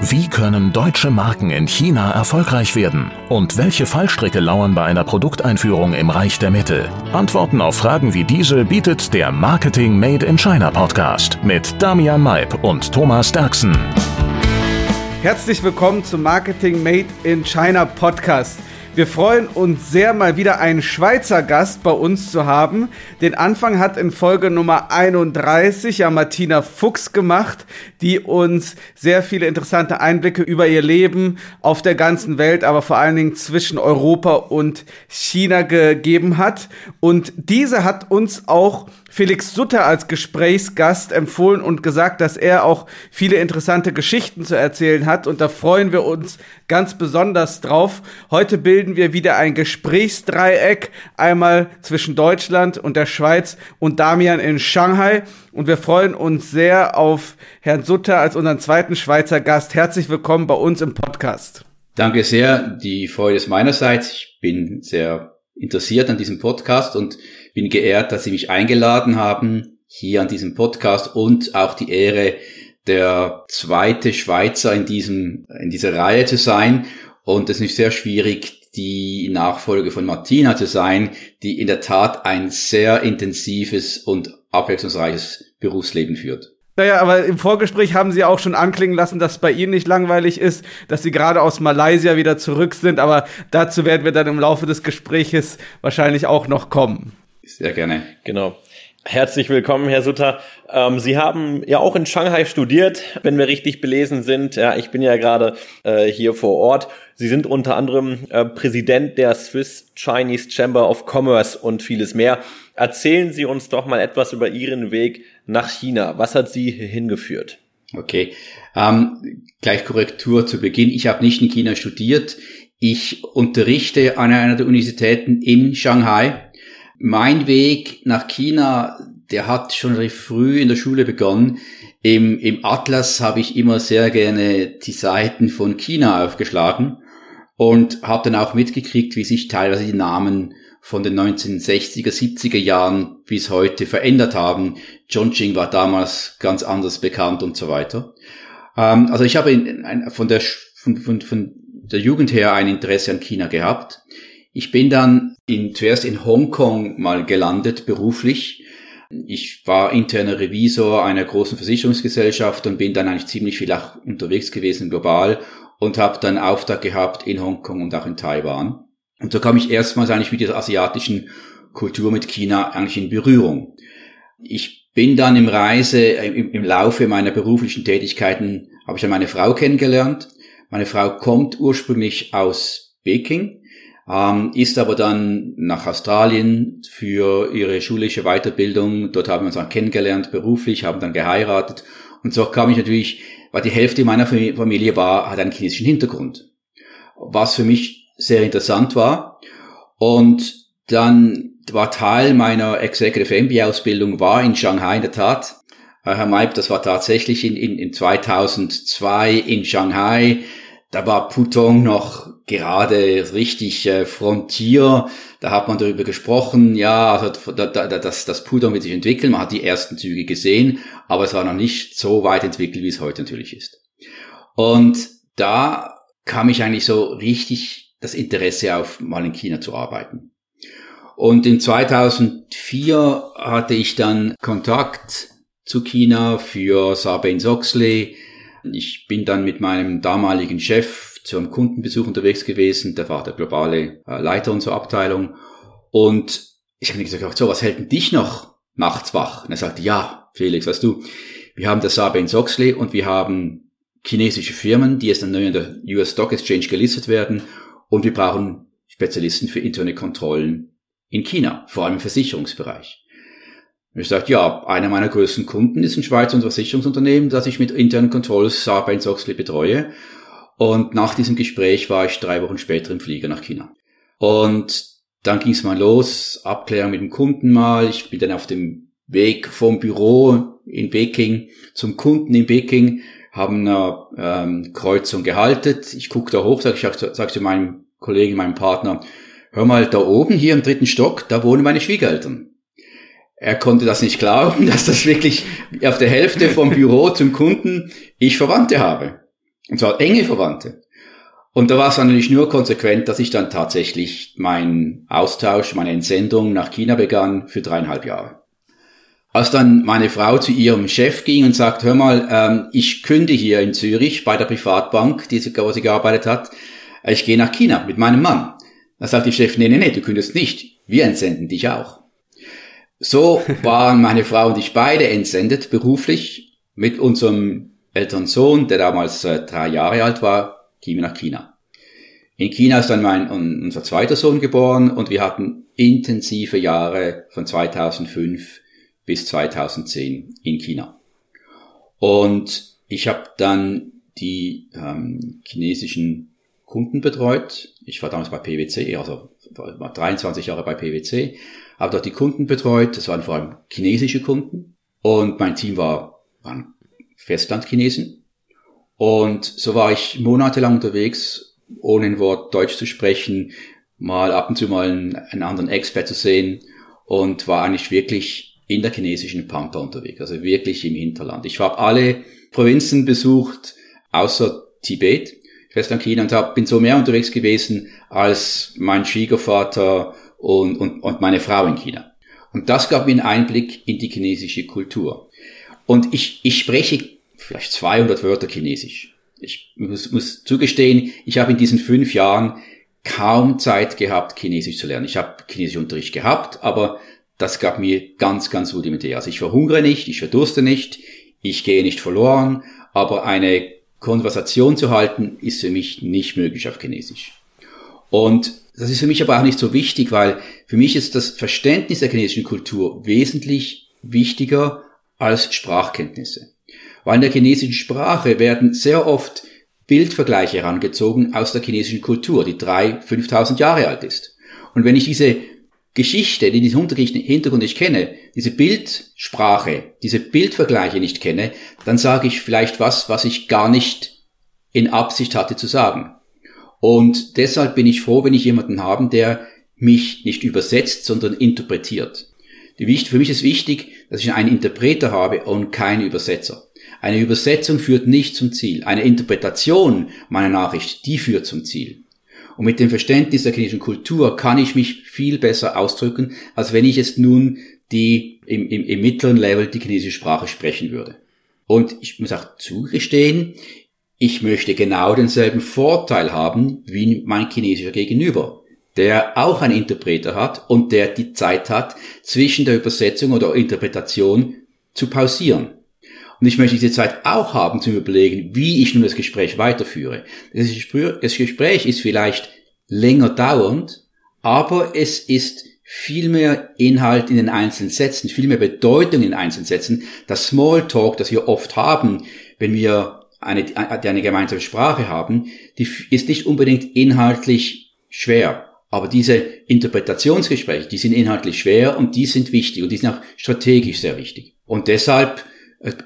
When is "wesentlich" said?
413.06-413.88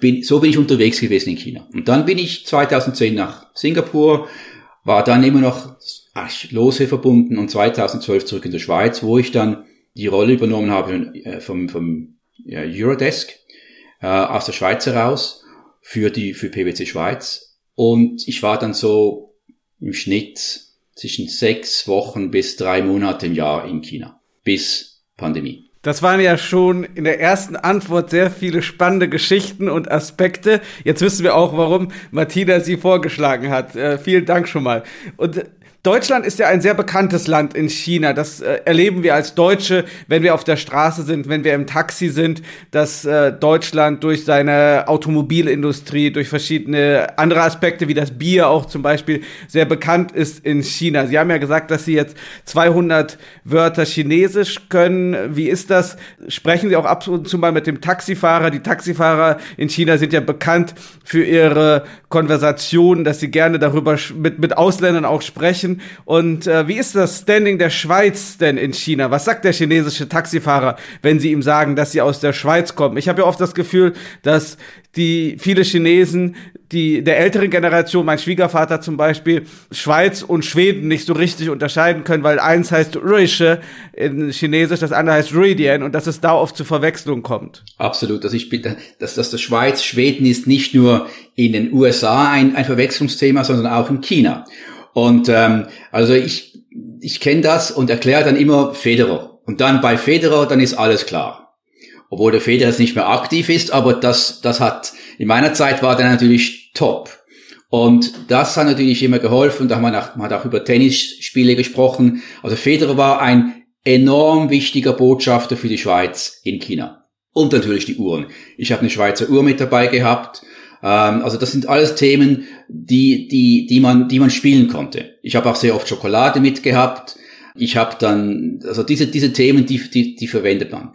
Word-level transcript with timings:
bin, 0.00 0.22
so 0.22 0.40
bin 0.40 0.50
ich 0.50 0.58
unterwegs 0.58 1.00
gewesen 1.00 1.30
in 1.30 1.36
China. 1.36 1.68
Und 1.72 1.88
dann 1.88 2.04
bin 2.04 2.18
ich 2.18 2.46
2010 2.46 3.14
nach 3.14 3.46
Singapur, 3.54 4.28
war 4.84 5.04
dann 5.04 5.22
immer 5.22 5.40
noch 5.40 5.76
lose 6.50 6.88
verbunden 6.88 7.38
und 7.38 7.50
2012 7.50 8.24
zurück 8.24 8.44
in 8.44 8.52
der 8.52 8.58
Schweiz, 8.58 9.02
wo 9.02 9.18
ich 9.18 9.32
dann 9.32 9.64
die 9.94 10.06
Rolle 10.06 10.34
übernommen 10.34 10.70
habe 10.70 11.12
äh, 11.24 11.40
vom, 11.40 11.68
vom 11.68 12.18
ja, 12.44 12.60
Eurodesk 12.60 13.30
äh, 14.00 14.06
aus 14.06 14.46
der 14.46 14.52
Schweiz 14.52 14.86
heraus 14.86 15.44
für 15.80 16.10
die 16.10 16.34
für 16.34 16.48
PwC 16.48 16.86
Schweiz 16.86 17.58
und 17.74 18.26
ich 18.26 18.42
war 18.42 18.58
dann 18.58 18.74
so 18.74 19.34
im 19.80 19.92
Schnitt 19.92 20.62
zwischen 20.94 21.28
sechs 21.28 21.88
Wochen 21.88 22.30
bis 22.30 22.56
drei 22.56 22.82
Monate 22.82 23.26
im 23.26 23.34
Jahr 23.34 23.66
in 23.66 23.82
China 23.82 24.20
bis 24.44 25.04
Pandemie. 25.16 25.70
Das 25.82 26.00
waren 26.00 26.20
ja 26.20 26.38
schon 26.38 26.84
in 26.84 27.02
der 27.02 27.20
ersten 27.20 27.56
Antwort 27.56 28.10
sehr 28.10 28.30
viele 28.30 28.62
spannende 28.62 29.08
Geschichten 29.08 29.68
und 29.68 29.90
Aspekte. 29.90 30.60
Jetzt 30.84 31.02
wissen 31.02 31.24
wir 31.24 31.34
auch, 31.34 31.56
warum 31.56 31.88
Martina 32.12 32.60
sie 32.60 32.76
vorgeschlagen 32.76 33.50
hat. 33.50 33.74
Äh, 33.74 33.98
vielen 33.98 34.24
Dank 34.24 34.46
schon 34.46 34.62
mal. 34.62 34.84
Und 35.16 35.44
Deutschland 35.84 36.24
ist 36.24 36.38
ja 36.38 36.46
ein 36.46 36.60
sehr 36.60 36.74
bekanntes 36.74 37.26
Land 37.26 37.54
in 37.54 37.68
China. 37.68 38.12
Das 38.12 38.40
äh, 38.40 38.60
erleben 38.64 39.02
wir 39.02 39.16
als 39.16 39.34
Deutsche, 39.34 39.84
wenn 40.06 40.22
wir 40.22 40.32
auf 40.32 40.44
der 40.44 40.56
Straße 40.56 41.02
sind, 41.02 41.28
wenn 41.28 41.42
wir 41.42 41.54
im 41.54 41.66
Taxi 41.66 42.08
sind, 42.08 42.40
dass 42.70 43.04
äh, 43.04 43.32
Deutschland 43.32 44.04
durch 44.04 44.24
seine 44.24 44.84
Automobilindustrie, 44.86 46.12
durch 46.12 46.28
verschiedene 46.28 47.18
andere 47.18 47.40
Aspekte 47.40 47.88
wie 47.88 47.94
das 47.94 48.16
Bier 48.16 48.46
auch 48.46 48.66
zum 48.66 48.82
Beispiel 48.82 49.22
sehr 49.48 49.64
bekannt 49.64 50.12
ist 50.12 50.46
in 50.46 50.62
China. 50.62 51.08
Sie 51.08 51.18
haben 51.18 51.30
ja 51.30 51.38
gesagt, 51.38 51.72
dass 51.72 51.84
Sie 51.84 51.94
jetzt 51.94 52.16
200 52.44 53.18
Wörter 53.42 53.84
Chinesisch 53.84 54.68
können. 54.68 55.34
Wie 55.34 55.48
ist 55.48 55.68
das? 55.70 55.96
Sprechen 56.28 56.68
Sie 56.68 56.76
auch 56.76 56.84
ab 56.84 57.08
und 57.08 57.26
zu 57.26 57.38
mal 57.38 57.50
mit 57.50 57.66
dem 57.66 57.80
Taxifahrer? 57.80 58.50
Die 58.50 58.60
Taxifahrer 58.60 59.38
in 59.56 59.68
China 59.68 59.98
sind 59.98 60.12
ja 60.12 60.20
bekannt 60.20 60.74
für 61.02 61.24
ihre 61.24 61.82
Konversationen, 62.08 63.02
dass 63.02 63.18
sie 63.18 63.32
gerne 63.32 63.58
darüber 63.58 63.98
mit, 64.14 64.38
mit 64.38 64.56
Ausländern 64.56 65.04
auch 65.04 65.22
sprechen. 65.22 65.71
Und 66.04 66.46
äh, 66.46 66.68
wie 66.68 66.78
ist 66.78 66.94
das 66.94 67.20
Standing 67.20 67.58
der 67.58 67.70
Schweiz 67.70 68.38
denn 68.38 68.56
in 68.56 68.72
China? 68.72 69.10
Was 69.10 69.24
sagt 69.24 69.44
der 69.44 69.52
chinesische 69.52 70.08
Taxifahrer, 70.08 70.76
wenn 71.02 71.20
sie 71.20 71.32
ihm 71.32 71.42
sagen, 71.42 71.76
dass 71.76 71.92
sie 71.92 72.00
aus 72.00 72.20
der 72.20 72.32
Schweiz 72.32 72.74
kommen? 72.74 72.96
Ich 72.96 73.08
habe 73.08 73.22
ja 73.22 73.26
oft 73.26 73.40
das 73.40 73.54
Gefühl, 73.54 73.94
dass 74.22 74.56
die 74.96 75.36
viele 75.38 75.62
Chinesen 75.62 76.36
die 76.72 77.04
der 77.04 77.18
älteren 77.18 77.50
Generation, 77.50 78.04
mein 78.06 78.18
Schwiegervater 78.18 78.80
zum 78.80 78.96
Beispiel, 78.96 79.42
Schweiz 79.70 80.22
und 80.22 80.44
Schweden 80.44 80.88
nicht 80.88 81.06
so 81.06 81.12
richtig 81.12 81.50
unterscheiden 81.50 82.04
können, 82.04 82.22
weil 82.22 82.40
eins 82.40 82.72
heißt 82.72 82.96
Ruische 82.96 83.60
in 83.92 84.30
Chinesisch, 84.30 84.80
das 84.80 84.92
andere 84.92 85.16
heißt 85.16 85.34
Ruidian 85.34 85.82
und 85.82 85.94
dass 85.94 86.06
es 86.06 86.20
da 86.20 86.34
oft 86.34 86.56
zu 86.56 86.64
Verwechslung 86.64 87.22
kommt. 87.22 87.62
Absolut. 87.76 88.24
Also 88.24 88.36
ich 88.36 88.48
bin, 88.48 88.62
dass, 88.98 89.14
dass 89.14 89.30
das 89.30 89.40
Schweiz, 89.40 89.84
Schweden 89.84 90.24
ist 90.26 90.46
nicht 90.46 90.74
nur 90.74 91.06
in 91.34 91.52
den 91.52 91.72
USA 91.72 92.30
ein, 92.30 92.56
ein 92.56 92.64
Verwechslungsthema, 92.64 93.44
sondern 93.44 93.66
auch 93.66 93.90
in 93.90 94.00
China. 94.00 94.46
Und 94.94 95.28
ähm, 95.28 95.66
also 95.90 96.14
ich, 96.14 96.62
ich 97.00 97.20
kenne 97.20 97.40
das 97.40 97.70
und 97.70 97.90
erkläre 97.90 98.24
dann 98.24 98.36
immer 98.36 98.74
Federer. 98.74 99.40
Und 99.44 99.60
dann 99.60 99.80
bei 99.80 99.96
Federer, 99.96 100.46
dann 100.46 100.60
ist 100.60 100.74
alles 100.74 101.06
klar 101.06 101.42
obwohl 102.12 102.30
der 102.30 102.42
Federer 102.42 102.68
jetzt 102.68 102.78
nicht 102.78 102.94
mehr 102.94 103.08
aktiv 103.08 103.48
ist, 103.48 103.70
aber 103.70 103.94
das, 103.94 104.42
das 104.42 104.60
hat, 104.60 104.92
in 105.16 105.28
meiner 105.28 105.54
Zeit 105.54 105.82
war 105.82 105.96
der 105.96 106.10
natürlich 106.10 106.70
top. 106.74 107.08
Und 107.70 108.12
das 108.28 108.54
hat 108.58 108.66
natürlich 108.66 109.02
immer 109.02 109.18
geholfen, 109.18 109.66
da 109.66 109.76
haben 109.76 109.82
wir 109.82 109.98
auch, 109.98 110.14
man 110.14 110.30
hat 110.30 110.38
auch 110.38 110.44
über 110.44 110.62
Tennisspiele 110.62 111.56
gesprochen. 111.56 112.22
Also 112.42 112.54
Federer 112.54 112.98
war 112.98 113.22
ein 113.22 113.64
enorm 113.82 114.50
wichtiger 114.50 114.92
Botschafter 114.92 115.56
für 115.56 115.68
die 115.68 115.78
Schweiz 115.78 116.38
in 116.44 116.58
China. 116.60 117.06
Und 117.32 117.54
natürlich 117.54 117.86
die 117.86 117.96
Uhren. 117.96 118.26
Ich 118.58 118.72
habe 118.72 118.82
eine 118.82 118.90
Schweizer 118.90 119.30
Uhr 119.30 119.42
mit 119.42 119.58
dabei 119.58 119.86
gehabt. 119.86 120.42
Ähm, 120.82 121.22
also 121.22 121.36
das 121.38 121.52
sind 121.52 121.68
alles 121.68 121.94
Themen, 121.94 122.44
die, 122.68 123.28
die, 123.28 123.66
die, 123.66 123.80
man, 123.80 124.08
die 124.08 124.18
man 124.18 124.30
spielen 124.30 124.68
konnte. 124.68 125.16
Ich 125.22 125.36
habe 125.36 125.48
auch 125.48 125.56
sehr 125.56 125.74
oft 125.74 125.88
Schokolade 125.88 126.40
mitgehabt. 126.40 127.16
Ich 127.54 127.76
habe 127.76 127.96
dann, 127.98 128.60
also 128.66 128.82
diese, 128.82 129.06
diese 129.06 129.32
Themen, 129.32 129.66
die, 129.66 129.78
die, 129.90 130.16
die 130.16 130.26
verwendet 130.26 130.72
man. 130.72 130.94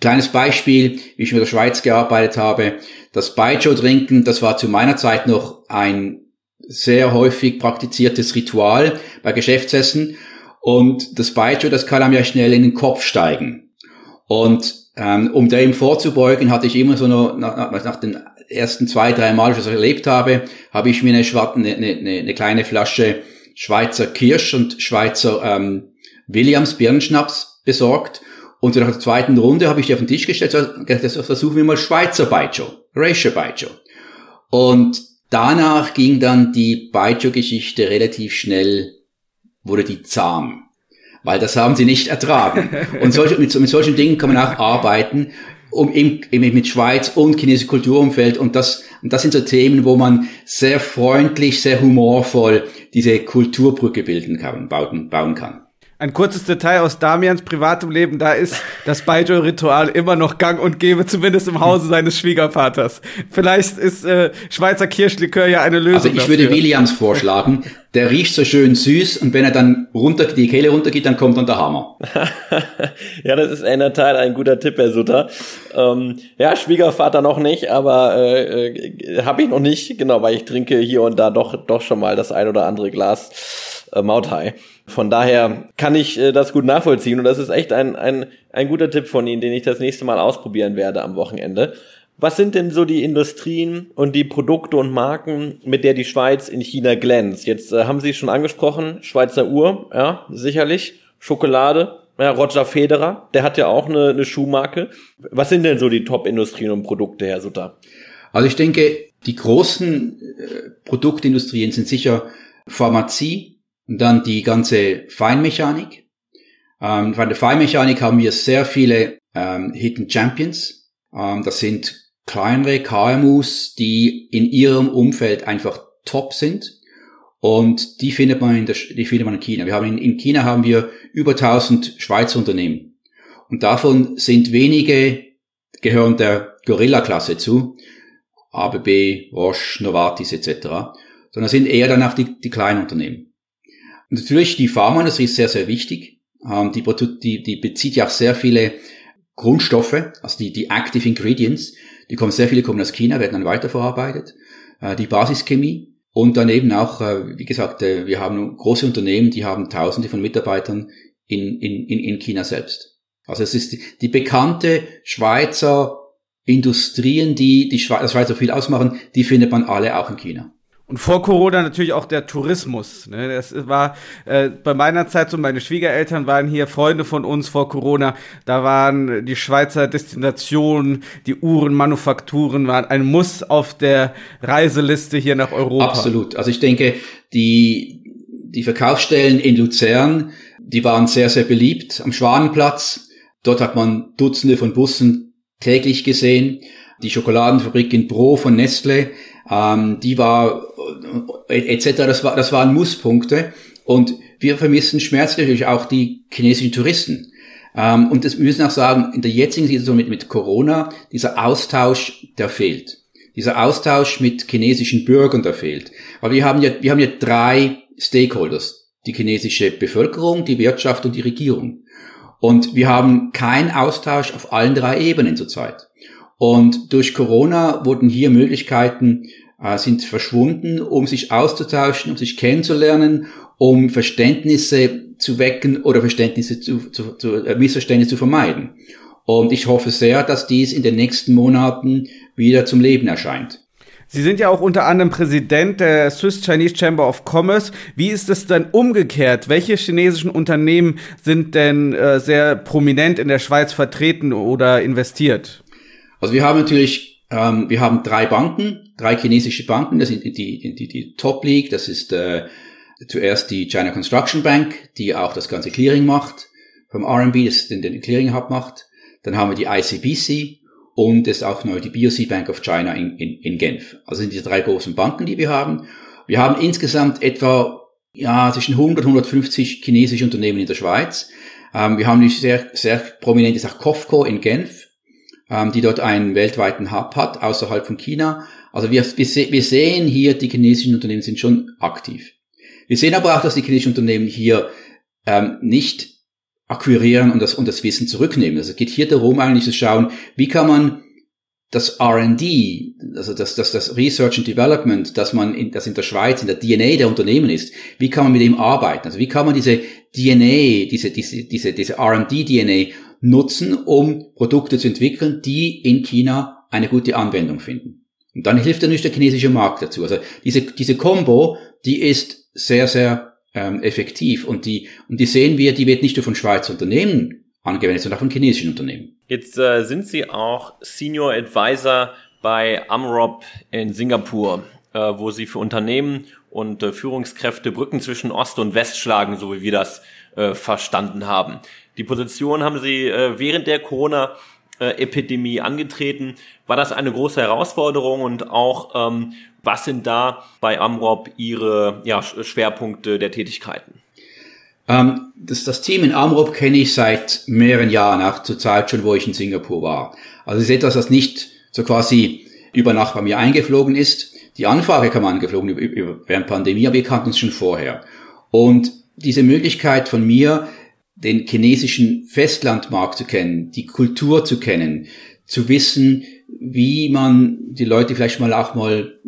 Kleines 0.00 0.28
Beispiel, 0.28 0.98
wie 1.16 1.22
ich 1.22 1.32
mit 1.32 1.40
der 1.40 1.46
Schweiz 1.46 1.82
gearbeitet 1.82 2.36
habe. 2.36 2.74
Das 3.12 3.34
Baijiu 3.34 3.74
trinken, 3.74 4.24
das 4.24 4.42
war 4.42 4.56
zu 4.56 4.68
meiner 4.68 4.96
Zeit 4.96 5.26
noch 5.26 5.68
ein 5.68 6.20
sehr 6.66 7.12
häufig 7.12 7.58
praktiziertes 7.58 8.34
Ritual 8.34 8.98
bei 9.22 9.32
Geschäftsessen. 9.32 10.16
Und 10.60 11.18
das 11.18 11.32
Baijiu, 11.32 11.70
das 11.70 11.86
kann 11.86 12.02
einem 12.02 12.14
ja 12.14 12.24
schnell 12.24 12.52
in 12.52 12.62
den 12.62 12.74
Kopf 12.74 13.02
steigen. 13.02 13.70
Und 14.26 14.74
ähm, 14.96 15.30
um 15.32 15.48
dem 15.48 15.74
vorzubeugen, 15.74 16.50
hatte 16.50 16.66
ich 16.66 16.76
immer 16.76 16.96
so 16.96 17.06
noch, 17.06 17.36
nach, 17.36 17.70
nach 17.84 17.96
den 17.96 18.18
ersten 18.54 18.88
zwei, 18.88 19.12
drei 19.12 19.32
Mal, 19.32 19.56
was 19.56 19.66
ich 19.66 19.72
erlebt 19.72 20.06
habe, 20.06 20.42
habe 20.72 20.90
ich 20.90 21.02
mir 21.02 21.14
eine, 21.14 21.24
eine, 21.24 21.76
eine, 21.76 22.18
eine 22.20 22.34
kleine 22.34 22.64
Flasche 22.64 23.22
Schweizer 23.54 24.06
Kirsch 24.06 24.54
und 24.54 24.82
Schweizer 24.82 25.40
ähm, 25.42 25.92
Williams 26.26 26.74
Birnenschnaps 26.74 27.62
besorgt 27.64 28.20
und 28.64 28.76
nach 28.76 28.86
der 28.86 28.98
zweiten 28.98 29.36
Runde 29.36 29.68
habe 29.68 29.80
ich 29.80 29.86
die 29.88 29.92
auf 29.92 29.98
den 29.98 30.08
Tisch 30.08 30.26
gestellt, 30.26 30.52
so, 30.52 31.22
versuchen 31.22 31.56
wir 31.56 31.64
mal 31.64 31.76
Schweizer 31.76 32.24
Baijiu, 32.24 32.64
Racial 32.96 33.34
Baijiu. 33.34 33.68
Und 34.48 35.02
danach 35.28 35.92
ging 35.92 36.18
dann 36.18 36.50
die 36.54 36.88
Baijiu-Geschichte 36.90 37.90
relativ 37.90 38.32
schnell, 38.32 38.94
wurde 39.64 39.84
die 39.84 40.00
zahm. 40.00 40.62
Weil 41.24 41.38
das 41.38 41.56
haben 41.56 41.76
sie 41.76 41.84
nicht 41.84 42.08
ertragen. 42.08 42.70
Und 43.02 43.12
solche, 43.12 43.36
mit, 43.36 43.54
mit 43.54 43.68
solchen 43.68 43.96
Dingen 43.96 44.16
kann 44.16 44.32
man 44.32 44.38
auch 44.38 44.58
arbeiten, 44.58 45.32
um 45.74 45.92
im, 45.92 46.20
im, 46.30 46.40
mit 46.54 46.66
Schweiz 46.66 47.12
und 47.14 47.38
chinesische 47.38 47.66
Kulturumfeld. 47.66 48.38
Und 48.38 48.56
das, 48.56 48.84
und 49.02 49.12
das 49.12 49.22
sind 49.22 49.32
so 49.32 49.40
Themen, 49.40 49.84
wo 49.84 49.96
man 49.96 50.28
sehr 50.44 50.80
freundlich, 50.80 51.60
sehr 51.60 51.80
humorvoll 51.80 52.64
diese 52.94 53.18
Kulturbrücke 53.18 54.02
bilden 54.02 54.38
kann, 54.38 54.68
bauen, 54.68 55.10
bauen 55.10 55.34
kann. 55.34 55.60
Ein 55.98 56.12
kurzes 56.12 56.44
Detail 56.44 56.80
aus 56.80 56.98
Damians 56.98 57.42
privatem 57.42 57.90
Leben, 57.90 58.18
da 58.18 58.32
ist 58.32 58.56
das 58.84 59.02
Baijiu-Ritual 59.02 59.88
immer 59.88 60.16
noch 60.16 60.38
gang 60.38 60.60
und 60.60 60.80
gäbe, 60.80 61.06
zumindest 61.06 61.46
im 61.46 61.60
Hause 61.60 61.86
seines 61.86 62.18
Schwiegervaters. 62.18 63.00
Vielleicht 63.30 63.78
ist 63.78 64.04
äh, 64.04 64.32
Schweizer 64.50 64.88
Kirschlikör 64.88 65.46
ja 65.46 65.62
eine 65.62 65.78
Lösung. 65.78 65.94
Also 65.94 66.08
ich 66.08 66.16
dafür. 66.16 66.38
würde 66.38 66.50
Williams 66.50 66.90
vorschlagen, 66.90 67.64
der 67.94 68.10
riecht 68.10 68.34
so 68.34 68.44
schön 68.44 68.74
süß 68.74 69.18
und 69.18 69.32
wenn 69.32 69.44
er 69.44 69.52
dann 69.52 69.88
runter, 69.94 70.24
die 70.24 70.48
Kehle 70.48 70.70
runtergeht, 70.70 71.06
dann 71.06 71.16
kommt 71.16 71.36
dann 71.36 71.46
der 71.46 71.58
Hammer. 71.58 71.96
ja, 73.24 73.36
das 73.36 73.52
ist 73.52 73.62
in 73.62 73.78
der 73.78 73.92
Tat 73.92 74.16
ein 74.16 74.34
guter 74.34 74.58
Tipp, 74.58 74.76
Herr 74.78 74.90
Sutter. 74.90 75.28
Ähm, 75.74 76.16
ja, 76.36 76.56
Schwiegervater 76.56 77.22
noch 77.22 77.38
nicht, 77.38 77.70
aber 77.70 78.16
äh, 78.16 78.66
äh, 78.68 79.22
habe 79.22 79.42
ich 79.42 79.48
noch 79.48 79.60
nicht, 79.60 79.96
genau, 79.96 80.22
weil 80.22 80.34
ich 80.34 80.44
trinke 80.44 80.78
hier 80.78 81.02
und 81.02 81.18
da 81.18 81.30
doch, 81.30 81.66
doch 81.66 81.82
schon 81.82 82.00
mal 82.00 82.16
das 82.16 82.32
ein 82.32 82.48
oder 82.48 82.66
andere 82.66 82.90
Glas 82.90 83.86
äh, 83.92 84.02
Mautai. 84.02 84.54
Von 84.86 85.08
daher 85.08 85.68
kann 85.76 85.94
ich 85.94 86.18
äh, 86.18 86.32
das 86.32 86.52
gut 86.52 86.64
nachvollziehen 86.64 87.18
und 87.18 87.24
das 87.24 87.38
ist 87.38 87.48
echt 87.48 87.72
ein, 87.72 87.94
ein, 87.94 88.26
ein 88.52 88.68
guter 88.68 88.90
Tipp 88.90 89.06
von 89.06 89.26
Ihnen, 89.26 89.40
den 89.40 89.52
ich 89.52 89.62
das 89.62 89.78
nächste 89.78 90.04
Mal 90.04 90.18
ausprobieren 90.18 90.74
werde 90.74 91.02
am 91.02 91.14
Wochenende. 91.14 91.74
Was 92.16 92.36
sind 92.36 92.54
denn 92.54 92.70
so 92.70 92.84
die 92.84 93.02
Industrien 93.02 93.90
und 93.94 94.14
die 94.14 94.24
Produkte 94.24 94.76
und 94.76 94.92
Marken, 94.92 95.60
mit 95.64 95.84
der 95.84 95.94
die 95.94 96.04
Schweiz 96.04 96.48
in 96.48 96.60
China 96.60 96.94
glänzt? 96.94 97.46
Jetzt 97.46 97.72
äh, 97.72 97.84
haben 97.84 98.00
Sie 98.00 98.14
schon 98.14 98.28
angesprochen, 98.28 98.98
Schweizer 99.02 99.48
Uhr, 99.48 99.90
ja, 99.92 100.26
sicherlich, 100.30 101.00
Schokolade, 101.18 102.00
ja, 102.18 102.30
Roger 102.30 102.64
Federer, 102.64 103.28
der 103.34 103.42
hat 103.42 103.58
ja 103.58 103.66
auch 103.66 103.88
eine, 103.88 104.10
eine 104.10 104.24
Schuhmarke. 104.24 104.90
Was 105.18 105.48
sind 105.48 105.64
denn 105.64 105.78
so 105.78 105.88
die 105.88 106.04
Top-Industrien 106.04 106.70
und 106.70 106.84
Produkte, 106.84 107.26
Herr 107.26 107.40
Sutter? 107.40 107.78
Also 108.32 108.46
ich 108.46 108.56
denke, 108.56 109.10
die 109.26 109.34
großen 109.34 110.20
äh, 110.20 110.70
Produktindustrien 110.84 111.72
sind 111.72 111.88
sicher 111.88 112.26
Pharmazie, 112.68 113.54
und 113.86 114.00
dann 114.00 114.22
die 114.24 114.42
ganze 114.42 115.04
Feinmechanik. 115.08 116.08
Ähm, 116.80 117.12
bei 117.12 117.26
der 117.26 117.36
Feinmechanik 117.36 118.00
haben 118.00 118.18
wir 118.18 118.32
sehr 118.32 118.64
viele 118.64 119.18
ähm, 119.34 119.72
Hidden 119.74 120.08
Champions. 120.08 120.90
Ähm, 121.14 121.42
das 121.44 121.58
sind 121.58 122.03
kleinere 122.26 122.80
KMUs, 122.80 123.74
die 123.74 124.28
in 124.30 124.46
ihrem 124.46 124.88
Umfeld 124.88 125.46
einfach 125.46 125.80
top 126.04 126.32
sind. 126.32 126.78
Und 127.40 128.00
die 128.00 128.12
findet 128.12 128.40
man 128.40 128.56
in 128.56 128.66
der, 128.66 128.74
die 128.74 129.04
findet 129.04 129.26
man 129.26 129.34
in 129.34 129.40
China. 129.40 129.66
Wir 129.66 129.74
haben 129.74 129.86
in, 129.86 129.98
in 129.98 130.16
China 130.16 130.44
haben 130.44 130.64
wir 130.64 130.90
über 131.12 131.32
1000 131.32 131.96
Schweizer 131.98 132.38
Unternehmen. 132.38 132.98
Und 133.50 133.62
davon 133.62 134.16
sind 134.16 134.52
wenige, 134.52 135.24
gehören 135.82 136.16
der 136.16 136.56
Gorilla-Klasse 136.64 137.36
zu. 137.36 137.76
ABB, 138.50 139.30
Roche, 139.32 139.82
Novartis 139.82 140.32
etc. 140.32 140.68
Sondern 141.32 141.50
sind 141.50 141.66
eher 141.66 141.88
danach 141.88 142.14
die, 142.14 142.40
die 142.40 142.50
kleinen 142.50 142.82
Unternehmen. 142.82 143.34
Natürlich, 144.08 144.56
die 144.56 144.68
Pharmaindustrie 144.68 145.24
ist 145.24 145.36
sehr, 145.36 145.48
sehr 145.48 145.66
wichtig. 145.66 146.20
Ähm, 146.48 146.72
die, 146.72 146.82
die, 147.20 147.42
die 147.42 147.56
bezieht 147.56 147.96
ja 147.96 148.06
auch 148.06 148.10
sehr 148.10 148.34
viele 148.34 148.72
Grundstoffe, 149.36 150.12
also 150.22 150.38
die, 150.38 150.52
die 150.52 150.70
Active 150.70 151.06
Ingredients. 151.06 151.74
Die 152.10 152.16
kommen, 152.16 152.32
sehr 152.32 152.48
viele 152.48 152.62
kommen 152.62 152.80
aus 152.80 152.92
China, 152.92 153.20
werden 153.20 153.32
dann 153.32 153.44
weiterverarbeitet. 153.44 154.34
Äh, 154.80 154.96
die 154.96 155.06
Basischemie. 155.06 155.94
Und 156.12 156.36
daneben 156.36 156.72
auch, 156.72 157.00
äh, 157.00 157.38
wie 157.38 157.44
gesagt, 157.44 157.82
äh, 157.82 158.06
wir 158.06 158.20
haben 158.20 158.56
große 158.56 158.86
Unternehmen, 158.86 159.30
die 159.30 159.44
haben 159.44 159.68
Tausende 159.68 160.08
von 160.08 160.22
Mitarbeitern 160.22 160.90
in, 161.26 161.58
in, 161.60 161.86
in 161.86 162.18
China 162.20 162.44
selbst. 162.44 163.00
Also 163.26 163.42
es 163.42 163.54
ist 163.54 163.72
die, 163.72 163.80
die 164.00 164.08
bekannte 164.08 164.82
Schweizer 165.02 166.00
Industrien, 166.44 167.34
die 167.34 167.68
die 167.68 167.78
Schweizer 167.78 168.36
viel 168.36 168.50
ausmachen, 168.50 169.00
die 169.14 169.24
findet 169.24 169.50
man 169.50 169.64
alle 169.64 169.98
auch 169.98 170.10
in 170.10 170.16
China. 170.16 170.53
Und 170.86 170.98
vor 170.98 171.22
Corona 171.22 171.62
natürlich 171.62 171.94
auch 171.94 172.04
der 172.04 172.26
Tourismus. 172.26 173.06
Ne? 173.06 173.28
Das 173.28 173.54
war 173.66 173.96
äh, 174.26 174.50
bei 174.50 174.74
meiner 174.74 175.08
Zeit 175.08 175.30
so, 175.30 175.38
meine 175.38 175.62
Schwiegereltern 175.62 176.26
waren 176.26 176.46
hier 176.46 176.66
Freunde 176.66 177.06
von 177.06 177.24
uns 177.24 177.48
vor 177.48 177.70
Corona. 177.70 178.14
Da 178.44 178.62
waren 178.62 179.24
die 179.24 179.34
Schweizer 179.34 179.88
Destinationen, 179.88 181.02
die 181.26 181.36
Uhrenmanufakturen 181.36 182.66
waren 182.66 182.84
ein 182.84 183.02
Muss 183.02 183.42
auf 183.42 183.72
der 183.72 184.14
Reiseliste 184.42 185.16
hier 185.16 185.36
nach 185.36 185.52
Europa. 185.52 185.86
Absolut. 185.86 186.36
Also 186.36 186.50
ich 186.50 186.60
denke, 186.60 186.94
die, 187.32 188.02
die 188.50 188.62
Verkaufsstellen 188.62 189.40
in 189.40 189.56
Luzern, 189.56 190.32
die 190.58 190.84
waren 190.84 191.06
sehr, 191.06 191.30
sehr 191.30 191.44
beliebt 191.44 192.02
am 192.04 192.12
Schwanenplatz. 192.12 193.08
Dort 193.42 193.62
hat 193.62 193.74
man 193.74 194.12
Dutzende 194.18 194.58
von 194.58 194.74
Bussen 194.74 195.34
täglich 195.60 196.04
gesehen. 196.04 196.60
Die 197.02 197.10
Schokoladenfabrik 197.10 197.92
in 197.94 198.06
Bro 198.06 198.36
von 198.36 198.54
Nestle, 198.56 199.10
ähm, 199.50 200.00
die 200.00 200.16
war 200.16 200.62
etc. 201.48 201.96
Das, 201.96 202.24
war, 202.24 202.36
das 202.36 202.52
waren 202.52 202.74
Musspunkte. 202.74 203.52
Und 203.84 204.14
wir 204.38 204.56
vermissen 204.56 205.00
schmerzlich 205.00 205.66
auch 205.66 205.86
die 205.86 206.24
chinesischen 206.30 206.72
Touristen. 206.72 207.32
Ähm, 207.76 208.10
und 208.10 208.24
das, 208.24 208.36
müssen 208.38 208.62
auch 208.62 208.70
sagen, 208.70 209.12
in 209.14 209.22
der 209.22 209.30
jetzigen 209.30 209.66
Situation 209.66 209.96
mit, 209.96 210.08
mit 210.08 210.28
Corona, 210.28 210.90
dieser 211.12 211.44
Austausch, 211.44 212.28
der 212.38 212.48
fehlt. 212.48 212.98
Dieser 213.36 213.62
Austausch 213.62 214.20
mit 214.20 214.48
chinesischen 214.48 215.04
Bürgern, 215.04 215.42
der 215.42 215.54
fehlt. 215.54 215.90
Aber 216.20 216.32
wir 216.32 216.44
haben 216.44 216.62
ja, 216.62 216.70
wir 216.80 216.90
haben 216.92 217.00
ja 217.00 217.08
drei 217.18 217.78
Stakeholders. 217.98 218.92
Die 219.06 219.12
chinesische 219.12 219.70
Bevölkerung, 219.70 220.44
die 220.44 220.58
Wirtschaft 220.58 221.04
und 221.04 221.14
die 221.14 221.20
Regierung. 221.20 221.84
Und 222.40 222.74
wir 222.74 222.88
haben 222.88 223.32
keinen 223.32 223.70
Austausch 223.70 224.32
auf 224.34 224.52
allen 224.52 224.74
drei 224.74 225.00
Ebenen 225.00 225.36
zurzeit. 225.36 225.88
Und 226.36 226.92
durch 226.92 227.14
Corona 227.14 227.84
wurden 227.84 228.08
hier 228.08 228.30
Möglichkeiten 228.30 229.24
äh, 229.64 229.78
sind 229.78 230.04
verschwunden, 230.04 230.80
um 230.80 231.06
sich 231.08 231.32
auszutauschen, 231.32 232.12
um 232.12 232.16
sich 232.16 232.36
kennenzulernen, 232.36 233.26
um 233.58 233.90
Verständnisse 233.90 235.16
zu 235.18 235.38
wecken 235.38 235.82
oder 235.82 236.00
Verständnisse 236.00 236.60
zu, 236.60 236.90
zu, 236.90 237.16
zu 237.16 237.44
äh, 237.44 237.56
Missverständnisse 237.56 238.10
zu 238.10 238.16
vermeiden. 238.16 238.70
Und 239.24 239.52
ich 239.52 239.66
hoffe 239.66 239.90
sehr, 239.90 240.22
dass 240.22 240.46
dies 240.46 240.72
in 240.72 240.82
den 240.82 240.96
nächsten 240.96 241.32
Monaten 241.32 242.08
wieder 242.36 242.66
zum 242.66 242.80
Leben 242.80 243.08
erscheint. 243.08 243.64
Sie 244.06 244.22
sind 244.22 244.38
ja 244.38 244.48
auch 244.48 244.60
unter 244.60 244.84
anderem 244.84 245.10
Präsident 245.10 245.80
der 245.80 246.10
Swiss 246.10 246.42
Chinese 246.42 246.76
Chamber 246.76 247.08
of 247.08 247.22
Commerce. 247.24 247.72
Wie 247.96 248.10
ist 248.10 248.28
es 248.28 248.46
denn 248.46 248.66
umgekehrt? 248.70 249.48
Welche 249.48 249.76
chinesischen 249.76 250.30
Unternehmen 250.30 250.98
sind 251.22 251.54
denn 251.54 251.94
äh, 251.94 252.20
sehr 252.20 252.54
prominent 252.54 253.18
in 253.18 253.28
der 253.28 253.38
Schweiz 253.38 253.72
vertreten 253.72 254.32
oder 254.32 254.82
investiert? 254.82 255.64
Also 256.20 256.34
wir 256.34 256.44
haben 256.44 256.58
natürlich, 256.58 257.13
ähm, 257.34 257.68
wir 257.68 257.80
haben 257.80 258.02
drei 258.02 258.26
Banken, 258.26 258.92
drei 258.96 259.16
chinesische 259.16 259.66
Banken. 259.66 259.98
Das 259.98 260.08
sind 260.08 260.24
die, 260.24 260.32
die, 260.32 260.74
die, 260.74 261.14
Top 261.16 261.44
League. 261.44 261.70
Das 261.70 261.88
ist 261.88 262.12
äh, 262.12 262.46
zuerst 263.08 263.50
die 263.50 263.66
China 263.66 263.90
Construction 263.90 264.42
Bank, 264.42 264.90
die 264.96 265.14
auch 265.14 265.32
das 265.32 265.48
ganze 265.48 265.70
Clearing 265.70 266.06
macht 266.06 266.48
vom 266.90 267.04
RMB, 267.04 267.44
das 267.46 267.66
den, 267.66 267.82
den 267.82 268.00
Clearing 268.00 268.32
Hub 268.32 268.50
macht. 268.50 268.86
Dann 269.24 269.36
haben 269.36 269.50
wir 269.50 269.56
die 269.56 269.64
ICBC 269.64 270.60
und 270.94 271.26
ist 271.26 271.42
auch 271.42 271.64
neu 271.64 271.80
die 271.80 271.90
BOC 271.90 272.28
Bank 272.28 272.48
of 272.48 272.62
China 272.62 272.92
in, 272.94 273.16
in, 273.18 273.40
in 273.40 273.58
Genf. 273.58 273.96
Also 274.06 274.20
sind 274.20 274.32
diese 274.32 274.44
drei 274.44 274.60
großen 274.60 274.94
Banken, 274.94 275.26
die 275.26 275.36
wir 275.36 275.48
haben. 275.48 275.88
Wir 276.28 276.38
haben 276.38 276.62
insgesamt 276.62 277.20
etwa 277.22 277.80
ja, 278.12 278.52
zwischen 278.52 278.74
100 278.74 279.04
und 279.04 279.10
150 279.10 279.82
chinesische 279.84 280.24
Unternehmen 280.24 280.60
in 280.60 280.66
der 280.66 280.74
Schweiz. 280.74 281.30
Ähm, 281.74 281.98
wir 281.98 282.06
haben 282.06 282.20
die 282.20 282.28
sehr, 282.28 282.70
sehr 282.74 282.98
prominent 282.98 283.56
ist 283.56 283.66
auch 283.66 283.78
COFCO 283.78 284.24
in 284.24 284.40
Genf, 284.40 284.83
ähm, 285.54 285.70
die 285.70 285.80
dort 285.80 286.00
einen 286.00 286.34
weltweiten 286.34 286.90
Hub 286.90 287.14
hat, 287.14 287.42
außerhalb 287.42 287.86
von 287.86 287.96
China. 287.96 288.46
Also 288.72 288.90
wir, 288.90 289.04
wir, 289.04 289.52
wir 289.52 289.62
sehen 289.62 290.08
hier, 290.08 290.34
die 290.34 290.48
chinesischen 290.48 290.94
Unternehmen 290.94 291.22
sind 291.22 291.38
schon 291.38 291.70
aktiv. 291.78 292.32
Wir 292.88 292.96
sehen 292.96 293.14
aber 293.14 293.36
auch, 293.36 293.42
dass 293.42 293.54
die 293.54 293.62
chinesischen 293.62 293.92
Unternehmen 293.92 294.26
hier 294.26 294.68
ähm, 295.26 295.58
nicht 295.62 296.14
akquirieren 296.66 297.30
und 297.30 297.40
das, 297.40 297.54
und 297.54 297.68
das 297.68 297.84
Wissen 297.84 298.08
zurücknehmen. 298.08 298.58
Also 298.58 298.72
es 298.72 298.76
geht 298.76 298.90
hier 298.90 299.06
darum, 299.06 299.38
eigentlich 299.38 299.64
zu 299.64 299.72
schauen, 299.72 300.10
wie 300.34 300.48
kann 300.48 300.66
man 300.66 301.02
das 301.70 302.00
R&D, 302.00 302.94
also 303.16 303.34
das, 303.34 303.54
das, 303.54 303.72
das 303.72 303.96
Research 303.96 304.38
and 304.38 304.46
Development, 304.46 305.16
dass 305.16 305.32
man 305.32 305.54
in, 305.54 305.70
das 305.70 305.86
in 305.86 305.94
der 305.94 306.02
Schweiz 306.02 306.40
in 306.40 306.46
der 306.46 306.58
DNA 306.58 306.96
der 306.96 307.08
Unternehmen 307.08 307.50
ist, 307.50 307.72
wie 307.98 308.10
kann 308.10 308.24
man 308.24 308.32
mit 308.32 308.42
dem 308.42 308.58
arbeiten? 308.58 309.06
Also 309.06 309.18
wie 309.18 309.28
kann 309.28 309.46
man 309.46 309.54
diese 309.54 309.80
DNA, 310.14 310.88
diese, 310.90 311.10
diese, 311.10 311.44
diese, 311.44 311.72
diese 311.72 311.94
R&D-DNA 311.94 312.94
nutzen, 313.24 313.74
um 313.74 314.34
Produkte 314.34 314.78
zu 314.78 314.88
entwickeln, 314.88 315.40
die 315.42 315.80
in 315.82 316.02
China 316.02 316.66
eine 316.70 316.88
gute 316.88 317.16
Anwendung 317.16 317.58
finden? 317.58 318.04
Und 318.34 318.46
dann 318.46 318.58
hilft 318.58 318.82
natürlich 318.82 319.02
der 319.02 319.12
chinesische 319.12 319.48
Markt 319.48 319.82
dazu. 319.82 320.02
Also 320.02 320.18
diese, 320.44 320.62
diese 320.62 320.96
Combo, 320.96 321.56
die 321.84 322.02
ist 322.02 322.50
sehr, 322.52 322.86
sehr 322.86 323.34
ähm, 323.54 323.82
effektiv. 323.82 324.44
Und 324.44 324.66
die, 324.66 324.88
und 325.08 325.18
die 325.20 325.26
sehen 325.26 325.56
wir, 325.56 325.72
die 325.72 325.86
wird 325.86 326.02
nicht 326.02 326.16
nur 326.16 326.24
von 326.24 326.34
Schweizer 326.34 326.72
Unternehmen 326.72 327.44
angewendet, 327.62 328.02
sondern 328.02 328.18
auch 328.18 328.22
von 328.22 328.30
chinesischen 328.30 328.70
Unternehmen. 328.70 329.16
Jetzt 329.26 329.56
äh, 329.58 329.84
sind 329.84 330.06
Sie 330.06 330.28
auch 330.28 330.74
Senior 330.80 331.32
Advisor 331.32 332.12
bei 332.42 332.88
Amrop 332.90 333.44
in 333.70 333.94
Singapur, 333.94 334.64
äh, 334.92 334.98
wo 334.98 335.30
Sie 335.30 335.46
für 335.46 335.60
Unternehmen 335.60 336.26
und 336.50 336.82
äh, 336.82 336.92
Führungskräfte 336.92 337.72
Brücken 337.72 338.00
zwischen 338.00 338.30
Ost 338.30 338.58
und 338.58 338.74
West 338.74 338.98
schlagen, 338.98 339.36
so 339.38 339.54
wie 339.54 339.62
wir 339.62 339.72
das 339.72 340.02
äh, 340.36 340.54
verstanden 340.54 341.26
haben. 341.26 341.60
Die 341.96 342.04
Position 342.04 342.62
haben 342.62 342.80
Sie 342.80 343.08
äh, 343.08 343.38
während 343.38 343.66
der 343.66 343.80
Corona 343.80 344.32
Epidemie 344.80 345.60
angetreten. 345.60 346.34
War 346.66 346.76
das 346.76 346.90
eine 346.90 347.12
große 347.12 347.40
Herausforderung 347.40 348.22
und 348.22 348.50
auch 348.50 349.08
ähm, 349.08 349.32
was 349.64 349.84
sind 349.84 350.06
da 350.06 350.44
bei 350.60 350.78
Amrop 350.78 351.30
Ihre 351.36 352.02
ja, 352.04 352.22
Schwerpunkte 352.22 353.18
der 353.18 353.30
Tätigkeiten? 353.30 354.02
Ähm, 354.86 355.32
das, 355.36 355.64
das 355.64 355.80
Team 355.80 356.04
in 356.04 356.12
Amrop 356.12 356.52
kenne 356.52 356.76
ich 356.76 356.92
seit 356.92 357.42
mehreren 357.46 357.90
Jahren, 357.90 358.22
auch 358.22 358.42
zur 358.42 358.58
Zeit 358.58 358.90
schon, 358.90 359.04
wo 359.04 359.14
ich 359.14 359.26
in 359.26 359.34
Singapur 359.34 359.82
war. 359.82 360.14
Also 360.44 360.58
es 360.58 360.68
ist 360.68 360.76
etwas, 360.76 360.94
das 360.94 361.10
nicht 361.10 361.48
so 361.70 361.82
quasi 361.84 362.46
über 362.72 362.92
Nacht 362.92 363.14
bei 363.14 363.22
mir 363.22 363.38
eingeflogen 363.38 363.96
ist. 363.96 364.34
Die 364.58 364.66
Anfrage 364.66 365.10
kam 365.10 365.24
angeflogen 365.24 365.70
über, 365.70 365.80
über, 365.80 366.20
während 366.26 366.46
Pandemie, 366.46 366.86
aber 366.86 366.94
wir 366.94 367.02
kannten 367.02 367.28
uns 367.28 367.38
schon 367.38 367.50
vorher. 367.50 368.02
Und 368.50 368.92
diese 369.16 369.42
Möglichkeit 369.42 370.08
von 370.08 370.26
mir, 370.26 370.68
den 371.24 371.46
chinesischen 371.46 372.26
Festlandmarkt 372.26 373.18
zu 373.18 373.24
kennen, 373.24 373.70
die 373.70 373.86
Kultur 373.86 374.44
zu 374.44 374.60
kennen, 374.60 375.06
zu 375.46 375.68
wissen, 375.68 376.24
wie 376.60 377.08
man 377.08 377.58
die 377.70 377.84
Leute 377.84 378.14
vielleicht 378.14 378.40
mal 378.40 378.52
auch 378.52 378.74
mal 378.74 379.18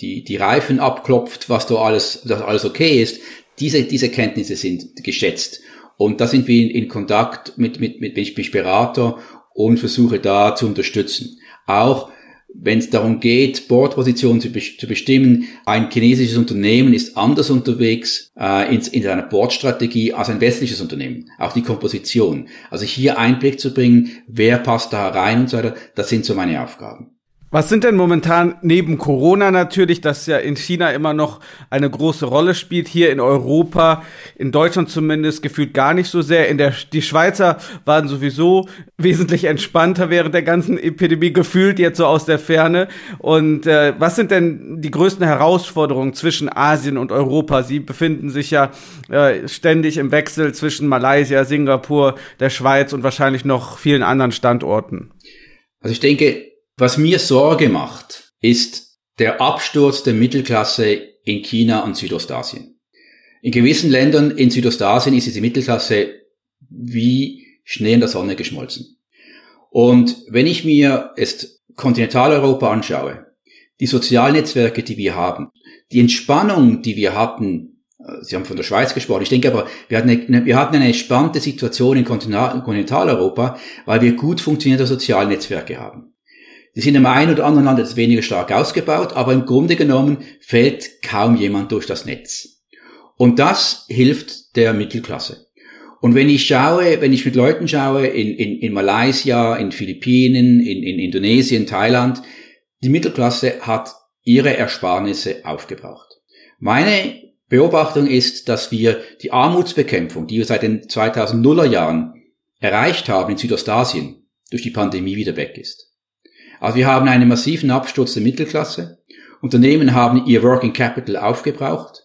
die, 0.00 0.24
die 0.24 0.36
Reifen 0.36 0.80
abklopft, 0.80 1.48
was 1.48 1.66
da 1.66 1.76
alles, 1.76 2.22
dass 2.24 2.42
alles 2.42 2.64
okay 2.64 3.00
ist. 3.02 3.20
Diese, 3.60 3.84
diese 3.84 4.08
Kenntnisse 4.08 4.56
sind 4.56 5.04
geschätzt. 5.04 5.60
Und 5.96 6.20
da 6.20 6.26
sind 6.26 6.48
wir 6.48 6.62
in, 6.62 6.70
in 6.70 6.88
Kontakt 6.88 7.56
mit, 7.58 7.78
mit, 7.78 8.00
mit, 8.00 8.14
bin 8.14 8.50
Berater 8.50 9.18
und 9.54 9.78
versuche 9.78 10.18
da 10.18 10.54
zu 10.54 10.66
unterstützen. 10.66 11.38
Auch 11.66 12.10
wenn 12.54 12.78
es 12.78 12.90
darum 12.90 13.20
geht, 13.20 13.68
Bordpositionen 13.68 14.40
zu, 14.40 14.52
zu, 14.52 14.86
bestimmen, 14.86 15.48
ein 15.64 15.90
chinesisches 15.90 16.36
Unternehmen 16.36 16.92
ist 16.92 17.16
anders 17.16 17.50
unterwegs 17.50 18.32
äh, 18.38 18.74
in, 18.74 18.80
in 18.80 19.02
seiner 19.02 19.22
Bordstrategie 19.22 20.12
als 20.12 20.28
ein 20.28 20.40
westliches 20.40 20.80
Unternehmen. 20.80 21.30
Auch 21.38 21.52
die 21.52 21.62
Komposition. 21.62 22.48
Also 22.70 22.84
hier 22.84 23.18
Einblick 23.18 23.58
zu 23.60 23.74
bringen, 23.74 24.22
wer 24.26 24.58
passt 24.58 24.92
da 24.92 25.08
rein 25.08 25.40
und 25.40 25.50
so 25.50 25.56
weiter, 25.56 25.74
das 25.94 26.08
sind 26.08 26.24
so 26.24 26.34
meine 26.34 26.62
Aufgaben. 26.62 27.16
Was 27.52 27.68
sind 27.68 27.84
denn 27.84 27.96
momentan 27.96 28.54
neben 28.62 28.96
Corona 28.96 29.50
natürlich, 29.50 30.00
das 30.00 30.24
ja 30.24 30.38
in 30.38 30.56
China 30.56 30.90
immer 30.90 31.12
noch 31.12 31.40
eine 31.68 31.90
große 31.90 32.24
Rolle 32.24 32.54
spielt, 32.54 32.88
hier 32.88 33.12
in 33.12 33.20
Europa, 33.20 34.04
in 34.36 34.52
Deutschland 34.52 34.88
zumindest 34.88 35.42
gefühlt 35.42 35.74
gar 35.74 35.92
nicht 35.92 36.08
so 36.08 36.22
sehr. 36.22 36.48
In 36.48 36.56
der 36.56 36.72
die 36.94 37.02
Schweizer 37.02 37.58
waren 37.84 38.08
sowieso 38.08 38.70
wesentlich 38.96 39.44
entspannter 39.44 40.08
während 40.08 40.32
der 40.32 40.44
ganzen 40.44 40.78
Epidemie 40.78 41.34
gefühlt 41.34 41.78
jetzt 41.78 41.98
so 41.98 42.06
aus 42.06 42.24
der 42.24 42.38
Ferne. 42.38 42.88
Und 43.18 43.66
äh, 43.66 43.92
was 43.98 44.16
sind 44.16 44.30
denn 44.30 44.80
die 44.80 44.90
größten 44.90 45.26
Herausforderungen 45.26 46.14
zwischen 46.14 46.48
Asien 46.48 46.96
und 46.96 47.12
Europa? 47.12 47.64
Sie 47.64 47.80
befinden 47.80 48.30
sich 48.30 48.50
ja 48.50 48.70
äh, 49.10 49.46
ständig 49.46 49.98
im 49.98 50.10
Wechsel 50.10 50.54
zwischen 50.54 50.88
Malaysia, 50.88 51.44
Singapur, 51.44 52.14
der 52.40 52.48
Schweiz 52.48 52.94
und 52.94 53.02
wahrscheinlich 53.02 53.44
noch 53.44 53.76
vielen 53.76 54.02
anderen 54.02 54.32
Standorten. 54.32 55.10
Also 55.82 55.92
ich 55.92 56.00
denke, 56.00 56.51
was 56.76 56.98
mir 56.98 57.18
Sorge 57.18 57.68
macht, 57.68 58.32
ist 58.40 58.98
der 59.18 59.40
Absturz 59.40 60.02
der 60.02 60.14
Mittelklasse 60.14 60.92
in 61.24 61.42
China 61.42 61.84
und 61.84 61.96
Südostasien. 61.96 62.80
In 63.42 63.52
gewissen 63.52 63.90
Ländern 63.90 64.30
in 64.30 64.50
Südostasien 64.50 65.16
ist 65.16 65.26
diese 65.26 65.40
Mittelklasse 65.40 66.14
wie 66.70 67.46
Schnee 67.64 67.94
in 67.94 68.00
der 68.00 68.08
Sonne 68.08 68.36
geschmolzen. 68.36 68.98
Und 69.70 70.16
wenn 70.28 70.46
ich 70.46 70.64
mir 70.64 71.12
jetzt 71.16 71.62
Kontinentaleuropa 71.76 72.70
anschaue, 72.70 73.26
die 73.80 73.86
Sozialnetzwerke, 73.86 74.82
die 74.82 74.96
wir 74.96 75.14
haben, 75.14 75.48
die 75.90 76.00
Entspannung, 76.00 76.82
die 76.82 76.96
wir 76.96 77.16
hatten, 77.16 77.84
äh, 77.98 78.22
Sie 78.22 78.36
haben 78.36 78.44
von 78.44 78.56
der 78.56 78.64
Schweiz 78.64 78.94
gesprochen, 78.94 79.22
ich 79.22 79.28
denke 79.28 79.48
aber, 79.48 79.66
wir 79.88 79.98
hatten 79.98 80.10
eine, 80.10 80.44
wir 80.44 80.56
hatten 80.56 80.76
eine 80.76 80.86
entspannte 80.86 81.40
Situation 81.40 81.96
in 81.96 82.04
Kontinentaleuropa, 82.04 83.58
weil 83.86 84.00
wir 84.00 84.12
gut 84.14 84.40
funktionierende 84.40 84.86
Sozialnetzwerke 84.86 85.78
haben. 85.78 86.11
Die 86.74 86.80
sind 86.80 86.94
im 86.94 87.06
einen 87.06 87.32
oder 87.32 87.44
anderen 87.44 87.66
Land 87.66 87.78
jetzt 87.78 87.96
weniger 87.96 88.22
stark 88.22 88.50
ausgebaut, 88.50 89.12
aber 89.12 89.32
im 89.32 89.44
Grunde 89.44 89.76
genommen 89.76 90.18
fällt 90.40 91.02
kaum 91.02 91.36
jemand 91.36 91.70
durch 91.70 91.86
das 91.86 92.06
Netz. 92.06 92.62
Und 93.16 93.38
das 93.38 93.84
hilft 93.88 94.56
der 94.56 94.72
Mittelklasse. 94.72 95.46
Und 96.00 96.14
wenn 96.14 96.28
ich 96.28 96.46
schaue, 96.46 97.00
wenn 97.00 97.12
ich 97.12 97.24
mit 97.24 97.36
Leuten 97.36 97.68
schaue, 97.68 98.06
in, 98.06 98.34
in, 98.34 98.58
in 98.58 98.72
Malaysia, 98.72 99.54
in 99.56 99.70
Philippinen, 99.70 100.60
in, 100.60 100.82
in 100.82 100.98
Indonesien, 100.98 101.66
Thailand, 101.66 102.22
die 102.82 102.88
Mittelklasse 102.88 103.60
hat 103.60 103.94
ihre 104.24 104.56
Ersparnisse 104.56 105.44
aufgebraucht. 105.44 106.20
Meine 106.58 107.22
Beobachtung 107.48 108.06
ist, 108.06 108.48
dass 108.48 108.72
wir 108.72 109.00
die 109.20 109.30
Armutsbekämpfung, 109.30 110.26
die 110.26 110.38
wir 110.38 110.44
seit 110.44 110.62
den 110.62 110.82
2000er 110.82 111.66
Jahren 111.66 112.14
erreicht 112.58 113.08
haben 113.08 113.30
in 113.30 113.36
Südostasien, 113.36 114.26
durch 114.50 114.62
die 114.62 114.70
Pandemie 114.70 115.16
wieder 115.16 115.36
weg 115.36 115.56
ist. 115.58 115.91
Also 116.62 116.76
wir 116.76 116.86
haben 116.86 117.08
einen 117.08 117.28
massiven 117.28 117.72
Absturz 117.72 118.14
der 118.14 118.22
Mittelklasse. 118.22 118.98
Unternehmen 119.40 119.94
haben 119.94 120.26
ihr 120.26 120.44
Working 120.44 120.72
Capital 120.72 121.16
aufgebraucht. 121.16 122.04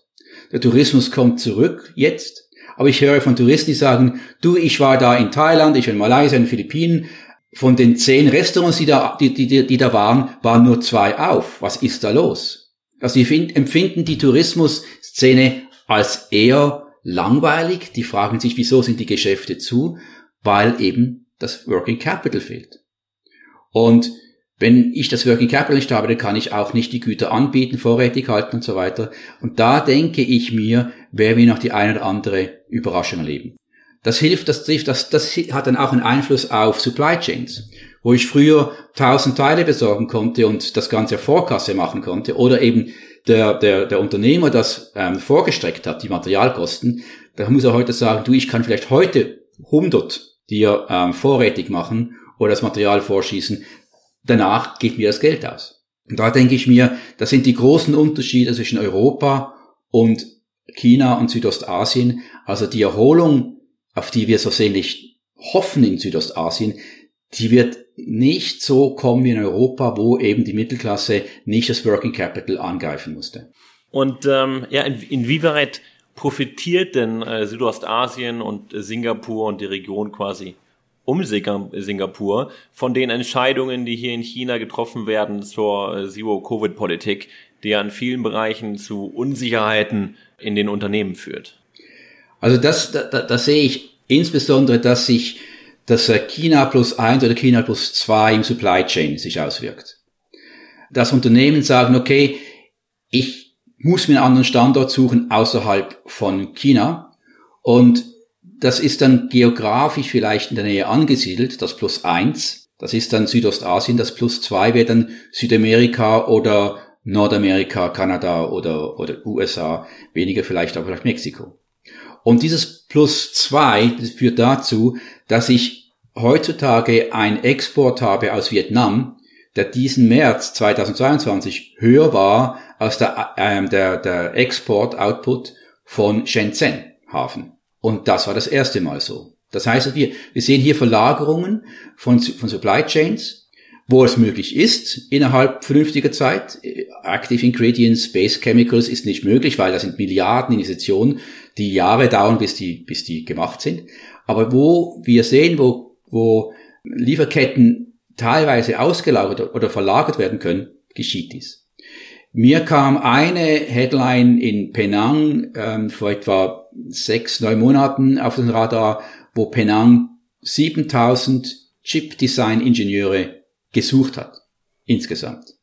Der 0.51 0.59
Tourismus 0.59 1.11
kommt 1.11 1.39
zurück 1.39 1.93
jetzt. 1.95 2.49
Aber 2.75 2.89
ich 2.89 2.99
höre 2.99 3.21
von 3.21 3.35
Touristen, 3.35 3.69
die 3.69 3.75
sagen, 3.75 4.19
du, 4.41 4.57
ich 4.57 4.79
war 4.79 4.97
da 4.97 5.15
in 5.15 5.29
Thailand, 5.29 5.77
ich 5.77 5.85
war 5.85 5.93
in 5.93 5.99
Malaysia, 5.99 6.37
in 6.37 6.43
den 6.43 6.49
Philippinen. 6.49 7.05
Von 7.53 7.75
den 7.75 7.97
zehn 7.97 8.27
Restaurants, 8.27 8.77
die 8.77 8.87
da, 8.87 9.15
die, 9.19 9.31
die, 9.31 9.67
die 9.67 9.77
da 9.77 9.93
waren, 9.93 10.35
waren 10.41 10.63
nur 10.63 10.81
zwei 10.81 11.19
auf. 11.19 11.61
Was 11.61 11.83
ist 11.83 12.03
da 12.03 12.09
los? 12.09 12.73
Also 12.99 13.23
die 13.23 13.53
empfinden 13.53 14.05
die 14.05 14.17
Tourismusszene 14.17 15.67
als 15.85 16.29
eher 16.31 16.87
langweilig. 17.03 17.91
Die 17.91 18.03
fragen 18.03 18.39
sich, 18.39 18.57
wieso 18.57 18.81
sind 18.81 18.99
die 18.99 19.05
Geschäfte 19.05 19.59
zu? 19.59 19.99
Weil 20.41 20.81
eben 20.81 21.27
das 21.37 21.67
Working 21.67 21.99
Capital 21.99 22.41
fehlt. 22.41 22.79
Und 23.71 24.11
wenn 24.59 24.91
ich 24.93 25.07
das 25.09 25.27
Working 25.27 25.49
Capital 25.49 25.75
nicht 25.75 25.91
habe, 25.91 26.07
dann 26.07 26.17
kann 26.17 26.35
ich 26.35 26.51
auch 26.51 26.73
nicht 26.73 26.91
die 26.91 26.99
Güter 26.99 27.31
anbieten, 27.31 27.77
vorrätig 27.77 28.27
halten 28.27 28.57
und 28.57 28.63
so 28.63 28.75
weiter. 28.75 29.11
Und 29.39 29.59
da 29.59 29.81
denke 29.81 30.21
ich 30.21 30.51
mir, 30.51 30.91
werden 31.11 31.37
wir 31.37 31.45
noch 31.45 31.59
die 31.59 31.71
eine 31.71 31.95
oder 31.95 32.05
andere 32.05 32.61
Überraschung 32.69 33.19
erleben. 33.19 33.55
Das 34.03 34.19
hilft, 34.19 34.47
das 34.47 34.63
trifft, 34.63 34.87
das, 34.87 35.09
das 35.09 35.35
hat 35.35 35.67
dann 35.67 35.75
auch 35.75 35.91
einen 35.91 36.01
Einfluss 36.01 36.49
auf 36.49 36.79
Supply 36.79 37.19
Chains, 37.19 37.69
wo 38.03 38.13
ich 38.13 38.25
früher 38.25 38.71
tausend 38.95 39.37
Teile 39.37 39.65
besorgen 39.65 40.07
konnte 40.07 40.47
und 40.47 40.77
das 40.77 40.89
Ganze 40.89 41.17
Vorkasse 41.17 41.73
machen 41.73 42.01
konnte 42.01 42.37
oder 42.37 42.61
eben 42.61 42.93
der, 43.27 43.55
der, 43.55 43.85
der 43.85 43.99
Unternehmer 43.99 44.49
das 44.49 44.93
ähm, 44.95 45.19
vorgestreckt 45.19 45.85
hat, 45.85 46.03
die 46.03 46.09
Materialkosten, 46.09 47.03
da 47.35 47.49
muss 47.49 47.65
er 47.65 47.73
heute 47.73 47.93
sagen, 47.93 48.23
du, 48.23 48.33
ich 48.33 48.47
kann 48.47 48.63
vielleicht 48.63 48.89
heute 48.89 49.41
100 49.65 50.37
dir 50.49 50.87
ähm, 50.89 51.13
vorrätig 51.13 51.69
machen 51.69 52.15
oder 52.39 52.51
das 52.51 52.61
Material 52.61 53.01
vorschießen, 53.01 53.65
danach 54.29 54.79
geht 54.79 54.97
mir 54.97 55.07
das 55.07 55.19
Geld 55.19 55.45
aus. 55.45 55.85
Und 56.09 56.19
da 56.19 56.31
denke 56.31 56.55
ich 56.55 56.67
mir, 56.67 56.97
das 57.17 57.29
sind 57.29 57.45
die 57.45 57.53
großen 57.53 57.95
Unterschiede 57.95 58.53
zwischen 58.53 58.79
Europa 58.79 59.55
und 59.89 60.25
China 60.75 61.15
und 61.15 61.29
Südostasien. 61.29 62.21
Also 62.45 62.65
die 62.67 62.81
Erholung, 62.81 63.59
auf 63.93 64.11
die 64.11 64.27
wir 64.27 64.39
so 64.39 64.49
sehnlich 64.49 65.19
hoffen 65.37 65.83
in 65.83 65.97
Südostasien, 65.97 66.75
die 67.33 67.51
wird 67.51 67.77
nicht 67.97 68.61
so 68.61 68.95
kommen 68.95 69.23
wie 69.23 69.31
in 69.31 69.43
Europa, 69.43 69.97
wo 69.97 70.17
eben 70.17 70.43
die 70.43 70.53
Mittelklasse 70.53 71.23
nicht 71.45 71.69
das 71.69 71.85
Working 71.85 72.13
Capital 72.13 72.57
angreifen 72.57 73.13
musste. 73.13 73.51
Und 73.91 74.25
ähm, 74.25 74.65
ja, 74.69 74.83
in, 74.83 75.01
inwieweit 75.01 75.81
profitiert 76.15 76.95
denn 76.95 77.21
äh, 77.21 77.47
Südostasien 77.47 78.41
und 78.41 78.73
äh, 78.73 78.81
Singapur 78.81 79.47
und 79.47 79.61
die 79.61 79.65
Region 79.65 80.11
quasi 80.11 80.55
um 81.07 81.23
Singapur 81.23 82.51
von 82.73 82.93
den 82.93 83.09
Entscheidungen, 83.09 83.85
die 83.85 83.95
hier 83.95 84.13
in 84.13 84.21
China 84.21 84.57
getroffen 84.57 85.07
werden 85.07 85.41
zur 85.41 85.97
äh, 85.97 86.09
Zero-Covid-Politik, 86.09 87.29
die 87.63 87.69
ja 87.69 87.79
in 87.79 87.91
vielen 87.91 88.23
Bereichen 88.23 88.77
zu 88.77 89.05
Unsicherheiten 89.05 90.17
in 90.37 90.55
den 90.55 90.67
Unternehmen 90.67 91.15
führt? 91.15 91.57
Also 92.41 92.57
das, 92.57 92.91
da, 92.91 93.03
da 93.03 93.37
sehe 93.37 93.63
ich 93.63 93.97
insbesondere, 94.07 94.79
dass 94.79 95.05
sich 95.05 95.39
das 95.85 96.11
China 96.27 96.65
plus 96.65 96.99
eins 96.99 97.23
oder 97.23 97.35
China 97.35 97.61
plus 97.61 97.93
zwei 97.93 98.33
im 98.33 98.43
Supply 98.43 98.85
Chain 98.85 99.17
sich 99.17 99.39
auswirkt. 99.39 99.99
Dass 100.91 101.13
Unternehmen 101.13 101.63
sagen, 101.63 101.95
okay, 101.95 102.37
ich 103.09 103.55
muss 103.77 104.09
mir 104.09 104.15
einen 104.15 104.25
anderen 104.25 104.43
Standort 104.43 104.91
suchen 104.91 105.31
außerhalb 105.31 106.01
von 106.05 106.53
China 106.53 107.17
und 107.61 108.16
das 108.59 108.79
ist 108.79 109.01
dann 109.01 109.29
geografisch 109.29 110.09
vielleicht 110.09 110.51
in 110.51 110.55
der 110.55 110.65
Nähe 110.65 110.87
angesiedelt, 110.87 111.61
das 111.61 111.75
plus 111.75 112.03
eins. 112.03 112.69
Das 112.79 112.93
ist 112.93 113.13
dann 113.13 113.27
Südostasien, 113.27 113.97
das 113.97 114.13
plus 114.13 114.41
zwei 114.41 114.73
wäre 114.73 114.85
dann 114.85 115.09
Südamerika 115.31 116.27
oder 116.27 116.79
Nordamerika, 117.03 117.89
Kanada 117.89 118.45
oder, 118.45 118.99
oder 118.99 119.25
USA, 119.25 119.87
weniger 120.13 120.43
vielleicht 120.43 120.77
aber 120.77 120.85
vielleicht 120.85 121.05
Mexiko. 121.05 121.59
Und 122.23 122.43
dieses 122.43 122.85
plus 122.87 123.33
zwei 123.33 123.89
führt 124.17 124.37
dazu, 124.37 124.97
dass 125.27 125.49
ich 125.49 125.93
heutzutage 126.15 127.13
einen 127.13 127.43
Export 127.43 128.01
habe 128.01 128.33
aus 128.33 128.51
Vietnam, 128.51 129.17
der 129.55 129.65
diesen 129.65 130.07
März 130.07 130.53
2022 130.53 131.77
höher 131.79 132.13
war 132.13 132.59
als 132.77 132.97
der, 132.97 133.33
äh, 133.37 133.65
der, 133.67 133.97
der 133.97 134.35
Export-Output 134.35 135.53
von 135.83 136.27
Shenzhen 136.27 136.93
Hafen. 137.11 137.56
Und 137.79 138.07
das 138.07 138.27
war 138.27 138.33
das 138.33 138.47
erste 138.47 138.81
Mal 138.81 139.01
so. 139.01 139.33
Das 139.51 139.65
heißt, 139.65 139.95
wir, 139.95 140.11
wir 140.33 140.41
sehen 140.41 140.61
hier 140.61 140.75
Verlagerungen 140.75 141.65
von, 141.95 142.19
von 142.19 142.49
Supply 142.49 142.83
Chains, 142.83 143.49
wo 143.87 144.03
es 144.03 144.17
möglich 144.17 144.55
ist, 144.55 145.11
innerhalb 145.11 145.63
vernünftiger 145.63 146.11
Zeit. 146.11 146.59
Active 147.03 147.45
Ingredients, 147.45 148.11
Base 148.11 148.39
Chemicals 148.41 148.89
ist 148.89 149.05
nicht 149.05 149.23
möglich, 149.23 149.57
weil 149.57 149.71
das 149.71 149.83
sind 149.83 149.97
Milliarden 149.97 150.53
Investitionen, 150.55 151.19
die 151.57 151.73
Jahre 151.73 152.09
dauern, 152.09 152.37
bis 152.37 152.55
die, 152.55 152.83
bis 152.83 153.05
die 153.05 153.23
gemacht 153.23 153.61
sind. 153.61 153.83
Aber 154.25 154.51
wo 154.51 155.01
wir 155.05 155.23
sehen, 155.23 155.57
wo, 155.57 155.97
wo 156.05 156.53
Lieferketten 156.83 157.99
teilweise 158.17 158.79
ausgelagert 158.79 159.55
oder 159.55 159.69
verlagert 159.69 160.19
werden 160.19 160.39
können, 160.39 160.67
geschieht 160.93 161.31
dies. 161.31 161.65
Mir 162.33 162.59
kam 162.61 162.97
eine 162.97 163.39
Headline 163.39 164.37
in 164.37 164.71
Penang 164.73 165.53
ähm, 165.55 165.89
vor 165.89 166.11
etwa 166.11 166.66
sechs, 166.89 167.39
neun 167.39 167.59
Monaten 167.59 168.19
auf 168.19 168.35
den 168.35 168.49
Radar, 168.49 169.01
wo 169.33 169.47
Penang 169.47 170.09
7000 170.41 171.55
Chip-Design-Ingenieure 171.83 173.43
gesucht 173.71 174.17
hat. 174.17 174.41
Insgesamt. 174.85 175.53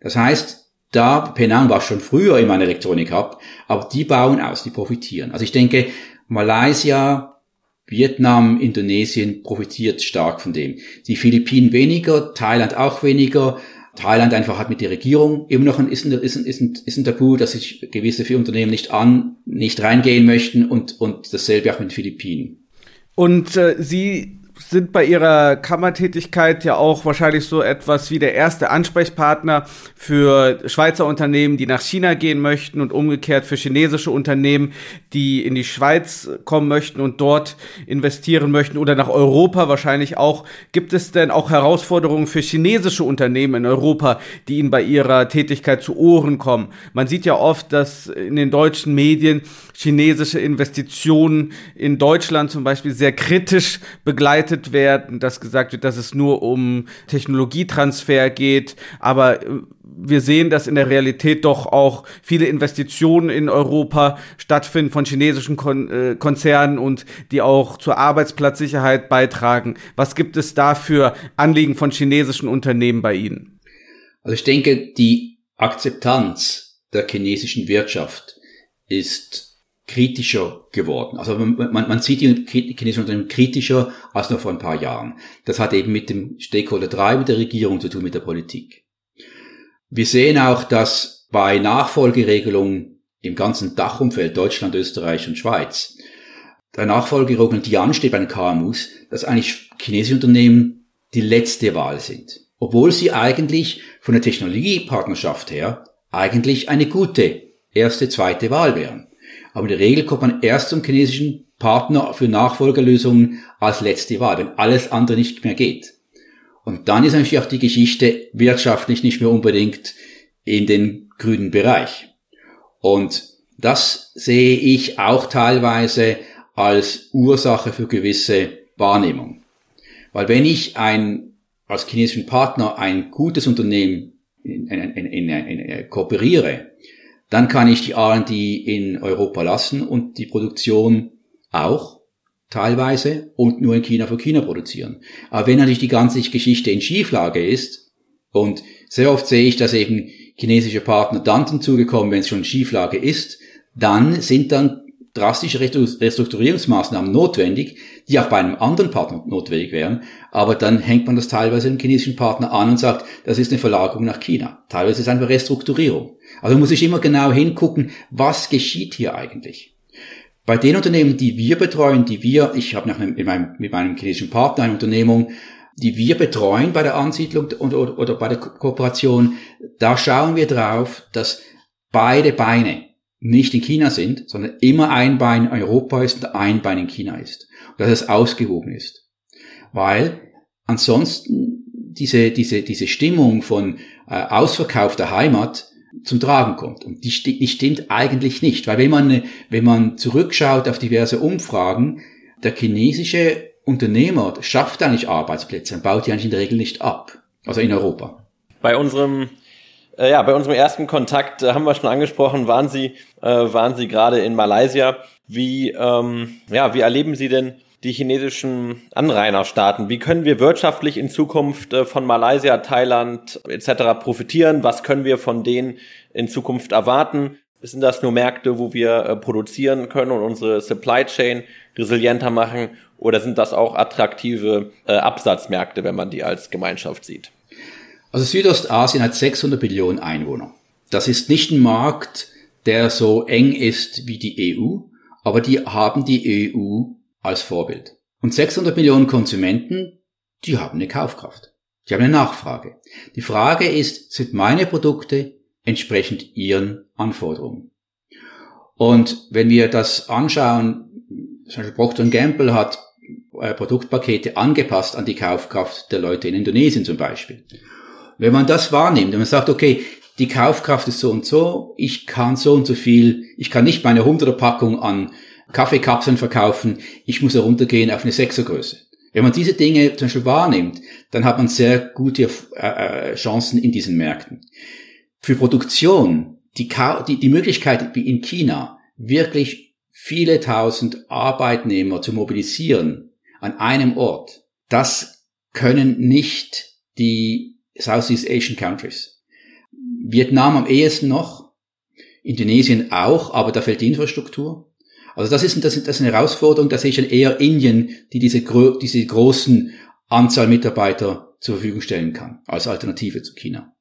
Das 0.00 0.16
heißt, 0.16 0.70
da, 0.92 1.20
Penang 1.20 1.68
war 1.68 1.80
schon 1.80 2.00
früher 2.00 2.38
in 2.38 2.46
meiner 2.46 2.64
Elektronik-Hub, 2.64 3.40
aber 3.66 3.88
die 3.92 4.04
bauen 4.04 4.40
aus, 4.40 4.62
die 4.62 4.70
profitieren. 4.70 5.32
Also 5.32 5.44
ich 5.44 5.52
denke, 5.52 5.86
Malaysia, 6.28 7.40
Vietnam, 7.86 8.60
Indonesien 8.60 9.42
profitiert 9.42 10.02
stark 10.02 10.40
von 10.40 10.52
dem. 10.52 10.78
Die 11.06 11.16
Philippinen 11.16 11.72
weniger, 11.72 12.32
Thailand 12.34 12.76
auch 12.76 13.02
weniger, 13.02 13.60
Thailand 13.96 14.34
einfach 14.34 14.58
hat 14.58 14.70
mit 14.70 14.80
der 14.80 14.90
Regierung 14.90 15.46
immer 15.48 15.64
noch 15.64 15.78
ein, 15.78 15.88
ist 15.88 16.04
ein, 16.04 16.12
ist 16.12 16.36
ein, 16.36 16.78
ist 16.84 16.96
ein, 16.96 17.04
Tabu, 17.04 17.36
dass 17.36 17.52
sich 17.52 17.88
gewisse 17.90 18.36
Unternehmen 18.36 18.70
nicht 18.70 18.90
an, 18.90 19.36
nicht 19.44 19.82
reingehen 19.82 20.26
möchten 20.26 20.66
und, 20.66 21.00
und 21.00 21.32
dasselbe 21.32 21.72
auch 21.72 21.78
mit 21.78 21.90
den 21.90 21.94
Philippinen. 21.94 22.64
Und 23.14 23.56
äh, 23.56 23.76
Sie 23.78 24.40
sind 24.56 24.92
bei 24.92 25.04
ihrer 25.04 25.56
Kammertätigkeit 25.56 26.64
ja 26.64 26.76
auch 26.76 27.04
wahrscheinlich 27.04 27.46
so 27.46 27.60
etwas 27.60 28.12
wie 28.12 28.20
der 28.20 28.34
erste 28.34 28.70
Ansprechpartner 28.70 29.66
für 29.96 30.60
Schweizer 30.66 31.06
Unternehmen, 31.06 31.56
die 31.56 31.66
nach 31.66 31.80
China 31.80 32.14
gehen 32.14 32.40
möchten 32.40 32.80
und 32.80 32.92
umgekehrt 32.92 33.46
für 33.46 33.56
chinesische 33.56 34.12
Unternehmen, 34.12 34.72
die 35.12 35.44
in 35.44 35.56
die 35.56 35.64
Schweiz 35.64 36.30
kommen 36.44 36.68
möchten 36.68 37.00
und 37.00 37.20
dort 37.20 37.56
investieren 37.86 38.52
möchten 38.52 38.78
oder 38.78 38.94
nach 38.94 39.08
Europa 39.08 39.68
wahrscheinlich 39.68 40.18
auch. 40.18 40.44
Gibt 40.70 40.92
es 40.92 41.10
denn 41.10 41.32
auch 41.32 41.50
Herausforderungen 41.50 42.28
für 42.28 42.40
chinesische 42.40 43.02
Unternehmen 43.02 43.56
in 43.56 43.66
Europa, 43.66 44.20
die 44.46 44.58
ihnen 44.58 44.70
bei 44.70 44.82
ihrer 44.82 45.28
Tätigkeit 45.28 45.82
zu 45.82 45.96
Ohren 45.96 46.38
kommen? 46.38 46.68
Man 46.92 47.08
sieht 47.08 47.24
ja 47.24 47.34
oft, 47.34 47.72
dass 47.72 48.06
in 48.06 48.36
den 48.36 48.52
deutschen 48.52 48.94
Medien 48.94 49.42
chinesische 49.76 50.38
Investitionen 50.38 51.52
in 51.74 51.98
Deutschland 51.98 52.52
zum 52.52 52.62
Beispiel 52.62 52.92
sehr 52.92 53.10
kritisch 53.10 53.80
begleitet 54.04 54.43
werden, 54.72 55.20
dass 55.20 55.40
gesagt 55.40 55.72
wird, 55.72 55.84
dass 55.84 55.96
es 55.96 56.14
nur 56.14 56.42
um 56.42 56.86
Technologietransfer 57.06 58.30
geht, 58.30 58.76
aber 59.00 59.42
äh, 59.42 59.60
wir 59.96 60.20
sehen, 60.20 60.50
dass 60.50 60.66
in 60.66 60.74
der 60.74 60.90
Realität 60.90 61.44
doch 61.44 61.66
auch 61.66 62.04
viele 62.22 62.46
Investitionen 62.46 63.30
in 63.30 63.48
Europa 63.48 64.18
stattfinden 64.38 64.90
von 64.90 65.04
chinesischen 65.04 65.56
Kon 65.56 65.90
äh, 65.90 66.16
Konzernen 66.16 66.78
und 66.78 67.06
die 67.30 67.42
auch 67.42 67.78
zur 67.78 67.98
Arbeitsplatzsicherheit 67.98 69.08
beitragen. 69.08 69.76
Was 69.96 70.14
gibt 70.14 70.36
es 70.36 70.54
da 70.54 70.74
für 70.74 71.14
Anliegen 71.36 71.74
von 71.74 71.90
chinesischen 71.90 72.48
Unternehmen 72.48 73.02
bei 73.02 73.14
Ihnen? 73.14 73.60
Also 74.22 74.34
ich 74.34 74.44
denke, 74.44 74.92
die 74.94 75.38
Akzeptanz 75.56 76.82
der 76.92 77.06
chinesischen 77.08 77.68
Wirtschaft 77.68 78.36
ist 78.88 79.53
kritischer 79.86 80.66
geworden. 80.72 81.18
Also 81.18 81.36
man, 81.36 81.70
man, 81.72 82.00
sieht 82.00 82.20
die 82.20 82.46
chinesischen 82.46 83.02
Unternehmen 83.02 83.28
kritischer 83.28 83.92
als 84.12 84.30
noch 84.30 84.40
vor 84.40 84.50
ein 84.50 84.58
paar 84.58 84.80
Jahren. 84.80 85.14
Das 85.44 85.58
hat 85.58 85.74
eben 85.74 85.92
mit 85.92 86.08
dem 86.08 86.36
Stakeholder 86.38 86.88
3, 86.88 87.18
mit 87.18 87.28
der 87.28 87.36
Regierung 87.36 87.80
zu 87.80 87.88
tun, 87.88 88.02
mit 88.02 88.14
der 88.14 88.20
Politik. 88.20 88.84
Wir 89.90 90.06
sehen 90.06 90.38
auch, 90.38 90.64
dass 90.64 91.28
bei 91.30 91.58
Nachfolgeregelungen 91.58 93.02
im 93.20 93.34
ganzen 93.34 93.76
Dachumfeld 93.76 94.36
Deutschland, 94.36 94.74
Österreich 94.74 95.28
und 95.28 95.36
Schweiz, 95.36 95.96
der 96.76 96.86
Nachfolgeregelung, 96.86 97.62
die 97.62 97.78
ansteht 97.78 98.12
bei 98.12 98.18
den 98.18 98.28
KMUs, 98.28 98.88
dass 99.10 99.24
eigentlich 99.24 99.70
chinesische 99.80 100.16
Unternehmen 100.16 100.86
die 101.12 101.20
letzte 101.20 101.74
Wahl 101.74 102.00
sind. 102.00 102.40
Obwohl 102.58 102.90
sie 102.90 103.12
eigentlich 103.12 103.82
von 104.00 104.14
der 104.14 104.22
Technologiepartnerschaft 104.22 105.50
her 105.50 105.84
eigentlich 106.10 106.68
eine 106.68 106.86
gute 106.86 107.42
erste, 107.72 108.08
zweite 108.08 108.50
Wahl 108.50 108.76
wären. 108.76 109.08
Aber 109.54 109.62
in 109.62 109.78
der 109.78 109.78
Regel 109.78 110.04
kommt 110.04 110.22
man 110.22 110.42
erst 110.42 110.68
zum 110.68 110.84
chinesischen 110.84 111.46
Partner 111.58 112.12
für 112.12 112.28
Nachfolgerlösungen 112.28 113.42
als 113.60 113.80
letzte 113.80 114.20
Wahl, 114.20 114.36
wenn 114.36 114.58
alles 114.58 114.92
andere 114.92 115.16
nicht 115.16 115.44
mehr 115.44 115.54
geht. 115.54 115.94
Und 116.64 116.88
dann 116.88 117.04
ist 117.04 117.12
natürlich 117.12 117.38
auch 117.38 117.46
die 117.46 117.60
Geschichte 117.60 118.28
wirtschaftlich 118.32 119.02
nicht 119.02 119.20
mehr 119.20 119.30
unbedingt 119.30 119.94
in 120.44 120.66
den 120.66 121.10
grünen 121.18 121.50
Bereich. 121.50 122.08
Und 122.80 123.28
das 123.56 124.10
sehe 124.14 124.56
ich 124.56 124.98
auch 124.98 125.26
teilweise 125.26 126.18
als 126.54 127.10
Ursache 127.12 127.72
für 127.72 127.86
gewisse 127.86 128.58
Wahrnehmung. 128.76 129.42
Weil 130.12 130.28
wenn 130.28 130.44
ich 130.44 130.76
ein, 130.76 131.34
als 131.66 131.86
chinesischen 131.86 132.26
Partner 132.26 132.78
ein 132.78 133.10
gutes 133.10 133.46
Unternehmen 133.46 134.12
in, 134.42 134.66
in, 134.66 135.06
in, 135.06 135.28
in, 135.28 135.90
kooperiere, 135.90 136.72
dann 137.34 137.48
kann 137.48 137.66
ich 137.66 137.82
die 137.82 137.92
R&D 137.92 138.54
in 138.54 139.02
Europa 139.02 139.42
lassen 139.42 139.82
und 139.82 140.18
die 140.18 140.26
Produktion 140.26 141.10
auch 141.50 142.00
teilweise 142.48 143.32
und 143.34 143.60
nur 143.60 143.74
in 143.74 143.82
China 143.82 144.06
für 144.06 144.18
China 144.18 144.40
produzieren. 144.40 145.00
Aber 145.30 145.48
wenn 145.48 145.58
natürlich 145.58 145.80
die 145.80 145.88
ganze 145.88 146.20
Geschichte 146.20 146.70
in 146.70 146.80
Schieflage 146.80 147.44
ist 147.44 147.90
und 148.30 148.62
sehr 148.88 149.10
oft 149.10 149.26
sehe 149.26 149.48
ich, 149.48 149.56
dass 149.56 149.74
eben 149.74 150.10
chinesische 150.36 150.80
Partner 150.80 151.18
dann 151.18 151.48
zum 151.48 151.60
wenn 152.12 152.20
es 152.20 152.28
schon 152.28 152.44
Schieflage 152.44 152.98
ist, 152.98 153.40
dann 153.74 154.20
sind 154.20 154.52
dann 154.52 154.83
drastische 155.14 155.60
Restrukturierungsmaßnahmen 155.60 157.10
notwendig, 157.12 157.78
die 158.08 158.18
auch 158.18 158.28
bei 158.28 158.38
einem 158.38 158.56
anderen 158.56 158.90
Partner 158.90 159.22
notwendig 159.26 159.70
wären. 159.70 160.02
Aber 160.32 160.56
dann 160.56 160.80
hängt 160.80 161.06
man 161.06 161.14
das 161.14 161.28
teilweise 161.28 161.68
dem 161.68 161.78
chinesischen 161.78 162.16
Partner 162.16 162.52
an 162.52 162.70
und 162.70 162.80
sagt, 162.80 163.06
das 163.24 163.38
ist 163.38 163.52
eine 163.52 163.60
Verlagerung 163.60 164.04
nach 164.04 164.18
China. 164.18 164.64
Teilweise 164.68 164.94
ist 164.94 165.06
es 165.06 165.08
einfach 165.08 165.28
Restrukturierung. 165.28 166.16
Also 166.42 166.58
muss 166.58 166.72
ich 166.72 166.82
immer 166.82 166.98
genau 166.98 167.32
hingucken, 167.32 167.92
was 168.10 168.50
geschieht 168.50 168.94
hier 168.94 169.14
eigentlich. 169.14 169.76
Bei 170.46 170.56
den 170.56 170.76
Unternehmen, 170.76 171.16
die 171.16 171.38
wir 171.38 171.56
betreuen, 171.56 172.04
die 172.04 172.22
wir, 172.22 172.52
ich 172.56 172.74
habe 172.74 172.92
mit 172.92 173.24
meinem, 173.24 173.54
mit 173.58 173.72
meinem 173.72 173.96
chinesischen 173.96 174.30
Partner 174.30 174.64
eine 174.64 174.74
Unternehmung, 174.74 175.30
die 175.76 175.96
wir 175.96 176.18
betreuen 176.18 176.72
bei 176.72 176.82
der 176.82 176.96
Ansiedlung 176.96 177.46
oder, 177.60 177.98
oder 177.98 178.16
bei 178.16 178.28
der 178.28 178.38
Kooperation, 178.38 179.34
da 179.78 179.96
schauen 179.96 180.36
wir 180.36 180.46
drauf, 180.46 181.04
dass 181.12 181.40
beide 181.92 182.32
Beine 182.32 182.93
nicht 183.24 183.54
in 183.54 183.62
China 183.62 183.88
sind, 183.88 184.28
sondern 184.28 184.58
immer 184.60 184.90
ein 184.90 185.16
Bein 185.16 185.46
in 185.46 185.52
Europa 185.52 186.02
ist 186.02 186.16
und 186.16 186.34
ein 186.34 186.60
Bein 186.60 186.76
in 186.76 186.88
China 186.88 187.16
ist. 187.16 187.48
Und 187.70 187.80
dass 187.80 187.88
es 187.88 188.08
ausgewogen 188.10 188.74
ist. 188.74 189.08
Weil 189.72 190.20
ansonsten 190.66 191.64
diese, 191.72 192.30
diese, 192.32 192.60
diese 192.60 192.86
Stimmung 192.86 193.40
von 193.40 193.78
äh, 194.08 194.14
Ausverkauf 194.14 194.96
der 194.96 195.10
Heimat 195.10 195.70
zum 196.02 196.20
Tragen 196.20 196.56
kommt. 196.56 196.84
Und 196.84 197.02
die, 197.02 197.38
die 197.38 197.48
stimmt 197.48 197.86
eigentlich 197.88 198.42
nicht. 198.42 198.66
Weil 198.66 198.76
wenn 198.76 198.90
man, 198.90 199.22
wenn 199.48 199.64
man 199.64 199.96
zurückschaut 199.96 200.68
auf 200.68 200.78
diverse 200.78 201.18
Umfragen, 201.18 202.02
der 202.42 202.54
chinesische 202.54 203.52
Unternehmer 203.64 204.34
schafft 204.40 204.82
eigentlich 204.82 205.08
Arbeitsplätze 205.08 205.76
und 205.76 205.82
baut 205.82 206.06
die 206.06 206.12
eigentlich 206.12 206.26
in 206.26 206.30
der 206.30 206.40
Regel 206.40 206.58
nicht 206.58 206.82
ab. 206.82 207.22
Also 207.46 207.62
in 207.62 207.72
Europa. 207.72 208.26
Bei 208.60 208.76
unserem 208.76 209.30
äh, 209.98 210.10
ja, 210.10 210.22
bei 210.22 210.34
unserem 210.34 210.56
ersten 210.56 210.86
Kontakt 210.86 211.42
äh, 211.42 211.52
haben 211.52 211.64
wir 211.64 211.74
schon 211.74 211.90
angesprochen, 211.90 212.46
waren 212.46 212.68
Sie, 212.68 212.94
äh, 213.22 213.28
waren 213.28 213.76
Sie 213.76 213.88
gerade 213.88 214.20
in 214.20 214.34
Malaysia. 214.34 214.96
Wie, 215.26 215.70
ähm, 215.70 216.40
ja, 216.48 216.74
wie 216.74 216.80
erleben 216.80 217.14
Sie 217.14 217.28
denn 217.28 217.54
die 217.82 217.92
chinesischen 217.92 218.82
Anrainerstaaten? 218.94 219.88
Wie 219.88 219.98
können 219.98 220.24
wir 220.24 220.40
wirtschaftlich 220.40 220.96
in 220.96 221.10
Zukunft 221.10 221.72
äh, 221.72 221.84
von 221.84 222.06
Malaysia, 222.06 222.58
Thailand 222.58 223.40
etc. 223.48 224.00
profitieren? 224.00 224.62
Was 224.62 224.82
können 224.82 225.04
wir 225.04 225.18
von 225.18 225.44
denen 225.44 225.78
in 226.12 226.28
Zukunft 226.28 226.72
erwarten? 226.72 227.38
Sind 227.60 227.80
das 227.80 228.02
nur 228.02 228.12
Märkte, 228.12 228.58
wo 228.58 228.72
wir 228.72 229.04
äh, 229.04 229.16
produzieren 229.16 229.88
können 229.88 230.10
und 230.10 230.22
unsere 230.22 230.60
Supply 230.60 231.04
Chain 231.04 231.44
resilienter 231.76 232.30
machen? 232.30 232.70
Oder 232.98 233.20
sind 233.20 233.38
das 233.38 233.52
auch 233.52 233.74
attraktive 233.74 234.70
äh, 234.86 234.94
Absatzmärkte, 234.94 235.84
wenn 235.84 235.94
man 235.94 236.10
die 236.10 236.24
als 236.24 236.50
Gemeinschaft 236.50 237.04
sieht? 237.04 237.30
Also 238.14 238.26
Südostasien 238.26 239.02
hat 239.02 239.16
600 239.16 239.60
Millionen 239.60 239.98
Einwohner. 239.98 240.54
Das 240.88 241.08
ist 241.08 241.28
nicht 241.28 241.50
ein 241.50 241.58
Markt, 241.58 242.28
der 242.64 242.88
so 242.88 243.26
eng 243.26 243.52
ist 243.52 244.06
wie 244.06 244.18
die 244.18 244.56
EU, 244.56 244.82
aber 245.24 245.40
die 245.40 245.66
haben 245.66 246.04
die 246.04 246.54
EU 246.54 246.94
als 247.22 247.42
Vorbild. 247.42 247.96
Und 248.20 248.32
600 248.32 248.76
Millionen 248.76 249.08
Konsumenten, 249.08 249.98
die 250.44 250.58
haben 250.58 250.76
eine 250.76 250.86
Kaufkraft. 250.86 251.54
Die 251.88 251.94
haben 251.94 252.04
eine 252.04 252.12
Nachfrage. 252.12 252.76
Die 253.16 253.20
Frage 253.20 253.66
ist, 253.66 254.12
sind 254.12 254.32
meine 254.32 254.66
Produkte 254.66 255.34
entsprechend 255.64 256.36
ihren 256.36 256.84
Anforderungen? 256.94 257.72
Und 258.76 259.26
wenn 259.30 259.50
wir 259.50 259.66
das 259.66 260.08
anschauen, 260.08 261.04
zum 261.48 261.56
Beispiel 261.56 261.72
Procter 261.72 262.04
Gamble 262.04 262.54
hat 262.54 262.78
äh, 263.40 263.54
Produktpakete 263.54 264.36
angepasst 264.36 264.94
an 264.94 265.04
die 265.04 265.16
Kaufkraft 265.16 265.90
der 265.90 265.98
Leute 265.98 266.28
in 266.28 266.36
Indonesien 266.36 266.84
zum 266.84 266.96
Beispiel. 266.96 267.44
Wenn 268.18 268.32
man 268.32 268.46
das 268.46 268.72
wahrnimmt 268.72 269.12
und 269.12 269.18
man 269.18 269.26
sagt, 269.26 269.48
okay, 269.48 269.84
die 270.18 270.28
Kaufkraft 270.28 270.86
ist 270.88 271.00
so 271.00 271.10
und 271.10 271.24
so, 271.24 271.74
ich 271.76 272.06
kann 272.06 272.36
so 272.36 272.54
und 272.54 272.66
so 272.66 272.74
viel, 272.74 273.24
ich 273.36 273.50
kann 273.50 273.64
nicht 273.64 273.82
meine 273.84 274.02
100er 274.02 274.32
Packung 274.32 274.80
an 274.80 275.10
Kaffeekapseln 275.52 276.16
verkaufen, 276.16 276.78
ich 277.04 277.22
muss 277.22 277.34
heruntergehen 277.34 277.90
auf 277.90 278.02
eine 278.02 278.12
6er 278.12 278.44
Größe. 278.44 278.78
Wenn 279.12 279.22
man 279.22 279.32
diese 279.32 279.54
Dinge 279.54 279.94
zum 279.96 280.06
Beispiel 280.06 280.24
wahrnimmt, 280.24 280.80
dann 281.12 281.24
hat 281.24 281.38
man 281.38 281.48
sehr 281.48 281.78
gute 281.78 282.28
äh, 282.56 283.12
äh, 283.12 283.14
Chancen 283.14 283.58
in 283.58 283.70
diesen 283.70 283.96
Märkten. 283.96 284.40
Für 285.20 285.36
Produktion, 285.36 286.38
die, 286.58 286.68
die, 287.08 287.20
die 287.20 287.28
Möglichkeit 287.28 287.94
wie 287.94 288.08
in 288.08 288.20
China, 288.22 288.78
wirklich 288.96 289.74
viele 289.90 290.40
tausend 290.40 291.08
Arbeitnehmer 291.08 292.02
zu 292.02 292.12
mobilisieren 292.12 293.12
an 293.40 293.58
einem 293.58 293.96
Ort, 293.96 294.44
das 294.68 295.26
können 295.52 296.00
nicht 296.00 296.72
die 296.98 297.53
Southeast 297.78 298.28
Asian 298.28 298.56
Countries. 298.56 299.22
Vietnam 300.06 300.56
am 300.56 300.66
ehesten 300.66 301.08
noch, 301.08 301.52
Indonesien 302.22 302.92
auch, 302.92 303.34
aber 303.34 303.52
da 303.52 303.60
fehlt 303.60 303.80
die 303.80 303.88
Infrastruktur. 303.88 304.72
Also 305.14 305.30
das 305.30 305.42
ist, 305.42 305.62
das 305.62 305.76
ist 305.76 306.00
eine 306.00 306.12
Herausforderung, 306.12 306.68
da 306.68 306.78
sehe 306.78 306.90
ich 306.90 306.96
dann 306.96 307.04
eher 307.04 307.40
Indien, 307.40 307.90
die 308.12 308.18
diese, 308.18 308.40
diese 308.80 309.06
großen 309.06 309.72
Anzahl 310.08 310.48
Mitarbeiter 310.48 311.36
zur 311.40 311.56
Verfügung 311.56 311.80
stellen 311.80 312.12
kann, 312.12 312.40
als 312.46 312.66
Alternative 312.66 313.22
zu 313.22 313.34
China. 313.34 313.74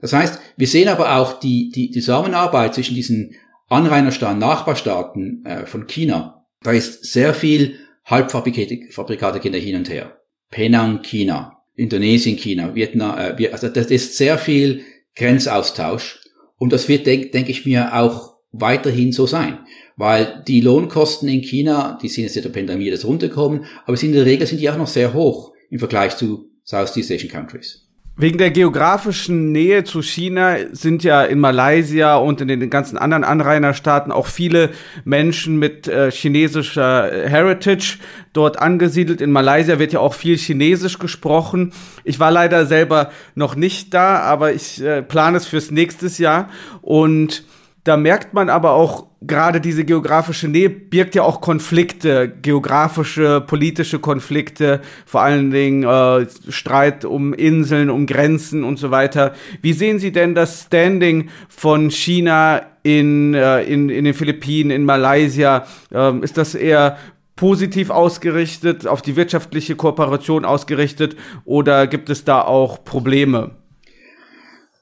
Das 0.00 0.12
heißt, 0.12 0.40
wir 0.56 0.66
sehen 0.66 0.88
aber 0.88 1.16
auch 1.16 1.40
die, 1.40 1.70
die, 1.70 1.90
die 1.90 2.00
Zusammenarbeit 2.00 2.74
zwischen 2.74 2.94
diesen 2.94 3.34
Anrainerstaaten, 3.68 4.38
Nachbarstaaten 4.38 5.44
äh, 5.44 5.66
von 5.66 5.86
China. 5.86 6.46
Da 6.62 6.72
ist 6.72 7.04
sehr 7.04 7.34
viel 7.34 7.78
Halbfabrikate 8.04 8.90
Fabrikate 8.90 9.40
gehen 9.40 9.52
da 9.52 9.58
hin 9.58 9.76
und 9.76 9.90
her. 9.90 10.18
Penang, 10.50 11.02
China, 11.02 11.57
Indonesien, 11.78 12.36
China, 12.36 12.74
Vietnam, 12.74 13.16
äh, 13.38 13.48
also 13.48 13.68
das 13.68 13.86
ist 13.86 14.16
sehr 14.16 14.36
viel 14.36 14.82
Grenzaustausch 15.14 16.20
und 16.56 16.72
das 16.72 16.88
wird, 16.88 17.06
denke 17.06 17.30
denk 17.30 17.48
ich 17.48 17.64
mir, 17.64 17.96
auch 17.96 18.34
weiterhin 18.50 19.12
so 19.12 19.26
sein, 19.26 19.60
weil 19.96 20.42
die 20.46 20.60
Lohnkosten 20.60 21.28
in 21.28 21.42
China, 21.42 21.98
die 22.02 22.08
sind 22.08 22.24
jetzt 22.24 22.36
in 22.36 22.42
der 22.42 22.50
Pandemie 22.50 22.90
das 22.90 23.04
runtergekommen, 23.04 23.64
aber 23.86 24.02
in 24.02 24.12
der 24.12 24.26
Regel 24.26 24.46
sind 24.46 24.60
die 24.60 24.68
auch 24.68 24.76
noch 24.76 24.86
sehr 24.88 25.14
hoch 25.14 25.52
im 25.70 25.78
Vergleich 25.78 26.16
zu 26.16 26.50
Southeast 26.64 27.10
Asian 27.12 27.30
Countries. 27.30 27.87
Wegen 28.20 28.36
der 28.36 28.50
geografischen 28.50 29.52
Nähe 29.52 29.84
zu 29.84 30.02
China 30.02 30.56
sind 30.72 31.04
ja 31.04 31.22
in 31.22 31.38
Malaysia 31.38 32.16
und 32.16 32.40
in 32.40 32.48
den 32.48 32.68
ganzen 32.68 32.98
anderen 32.98 33.22
Anrainerstaaten 33.22 34.10
auch 34.10 34.26
viele 34.26 34.70
Menschen 35.04 35.60
mit 35.60 35.86
äh, 35.86 36.10
chinesischer 36.10 37.28
Heritage 37.28 37.98
dort 38.32 38.58
angesiedelt. 38.58 39.20
In 39.20 39.30
Malaysia 39.30 39.78
wird 39.78 39.92
ja 39.92 40.00
auch 40.00 40.14
viel 40.14 40.36
Chinesisch 40.36 40.98
gesprochen. 40.98 41.72
Ich 42.02 42.18
war 42.18 42.32
leider 42.32 42.66
selber 42.66 43.12
noch 43.36 43.54
nicht 43.54 43.94
da, 43.94 44.18
aber 44.18 44.52
ich 44.52 44.82
äh, 44.82 45.00
plane 45.00 45.36
es 45.36 45.46
fürs 45.46 45.70
nächste 45.70 46.08
Jahr 46.20 46.48
und 46.82 47.44
da 47.88 47.96
merkt 47.96 48.34
man 48.34 48.50
aber 48.50 48.72
auch, 48.72 49.06
gerade 49.22 49.62
diese 49.62 49.86
geografische 49.86 50.46
Nähe 50.46 50.68
birgt 50.68 51.14
ja 51.14 51.22
auch 51.22 51.40
Konflikte, 51.40 52.30
geografische, 52.42 53.40
politische 53.40 53.98
Konflikte, 53.98 54.82
vor 55.06 55.22
allen 55.22 55.50
Dingen 55.50 55.84
äh, 55.84 56.26
Streit 56.50 57.06
um 57.06 57.32
Inseln, 57.32 57.88
um 57.88 58.04
Grenzen 58.04 58.62
und 58.62 58.78
so 58.78 58.90
weiter. 58.90 59.32
Wie 59.62 59.72
sehen 59.72 59.98
Sie 59.98 60.12
denn 60.12 60.34
das 60.34 60.64
Standing 60.66 61.30
von 61.48 61.90
China 61.90 62.60
in, 62.82 63.32
äh, 63.32 63.62
in, 63.62 63.88
in 63.88 64.04
den 64.04 64.12
Philippinen, 64.12 64.70
in 64.70 64.84
Malaysia? 64.84 65.66
Ähm, 65.90 66.22
ist 66.22 66.36
das 66.36 66.54
eher 66.54 66.98
positiv 67.36 67.88
ausgerichtet, 67.88 68.86
auf 68.86 69.00
die 69.00 69.16
wirtschaftliche 69.16 69.76
Kooperation 69.76 70.44
ausgerichtet 70.44 71.16
oder 71.46 71.86
gibt 71.86 72.10
es 72.10 72.24
da 72.24 72.42
auch 72.42 72.84
Probleme? 72.84 73.52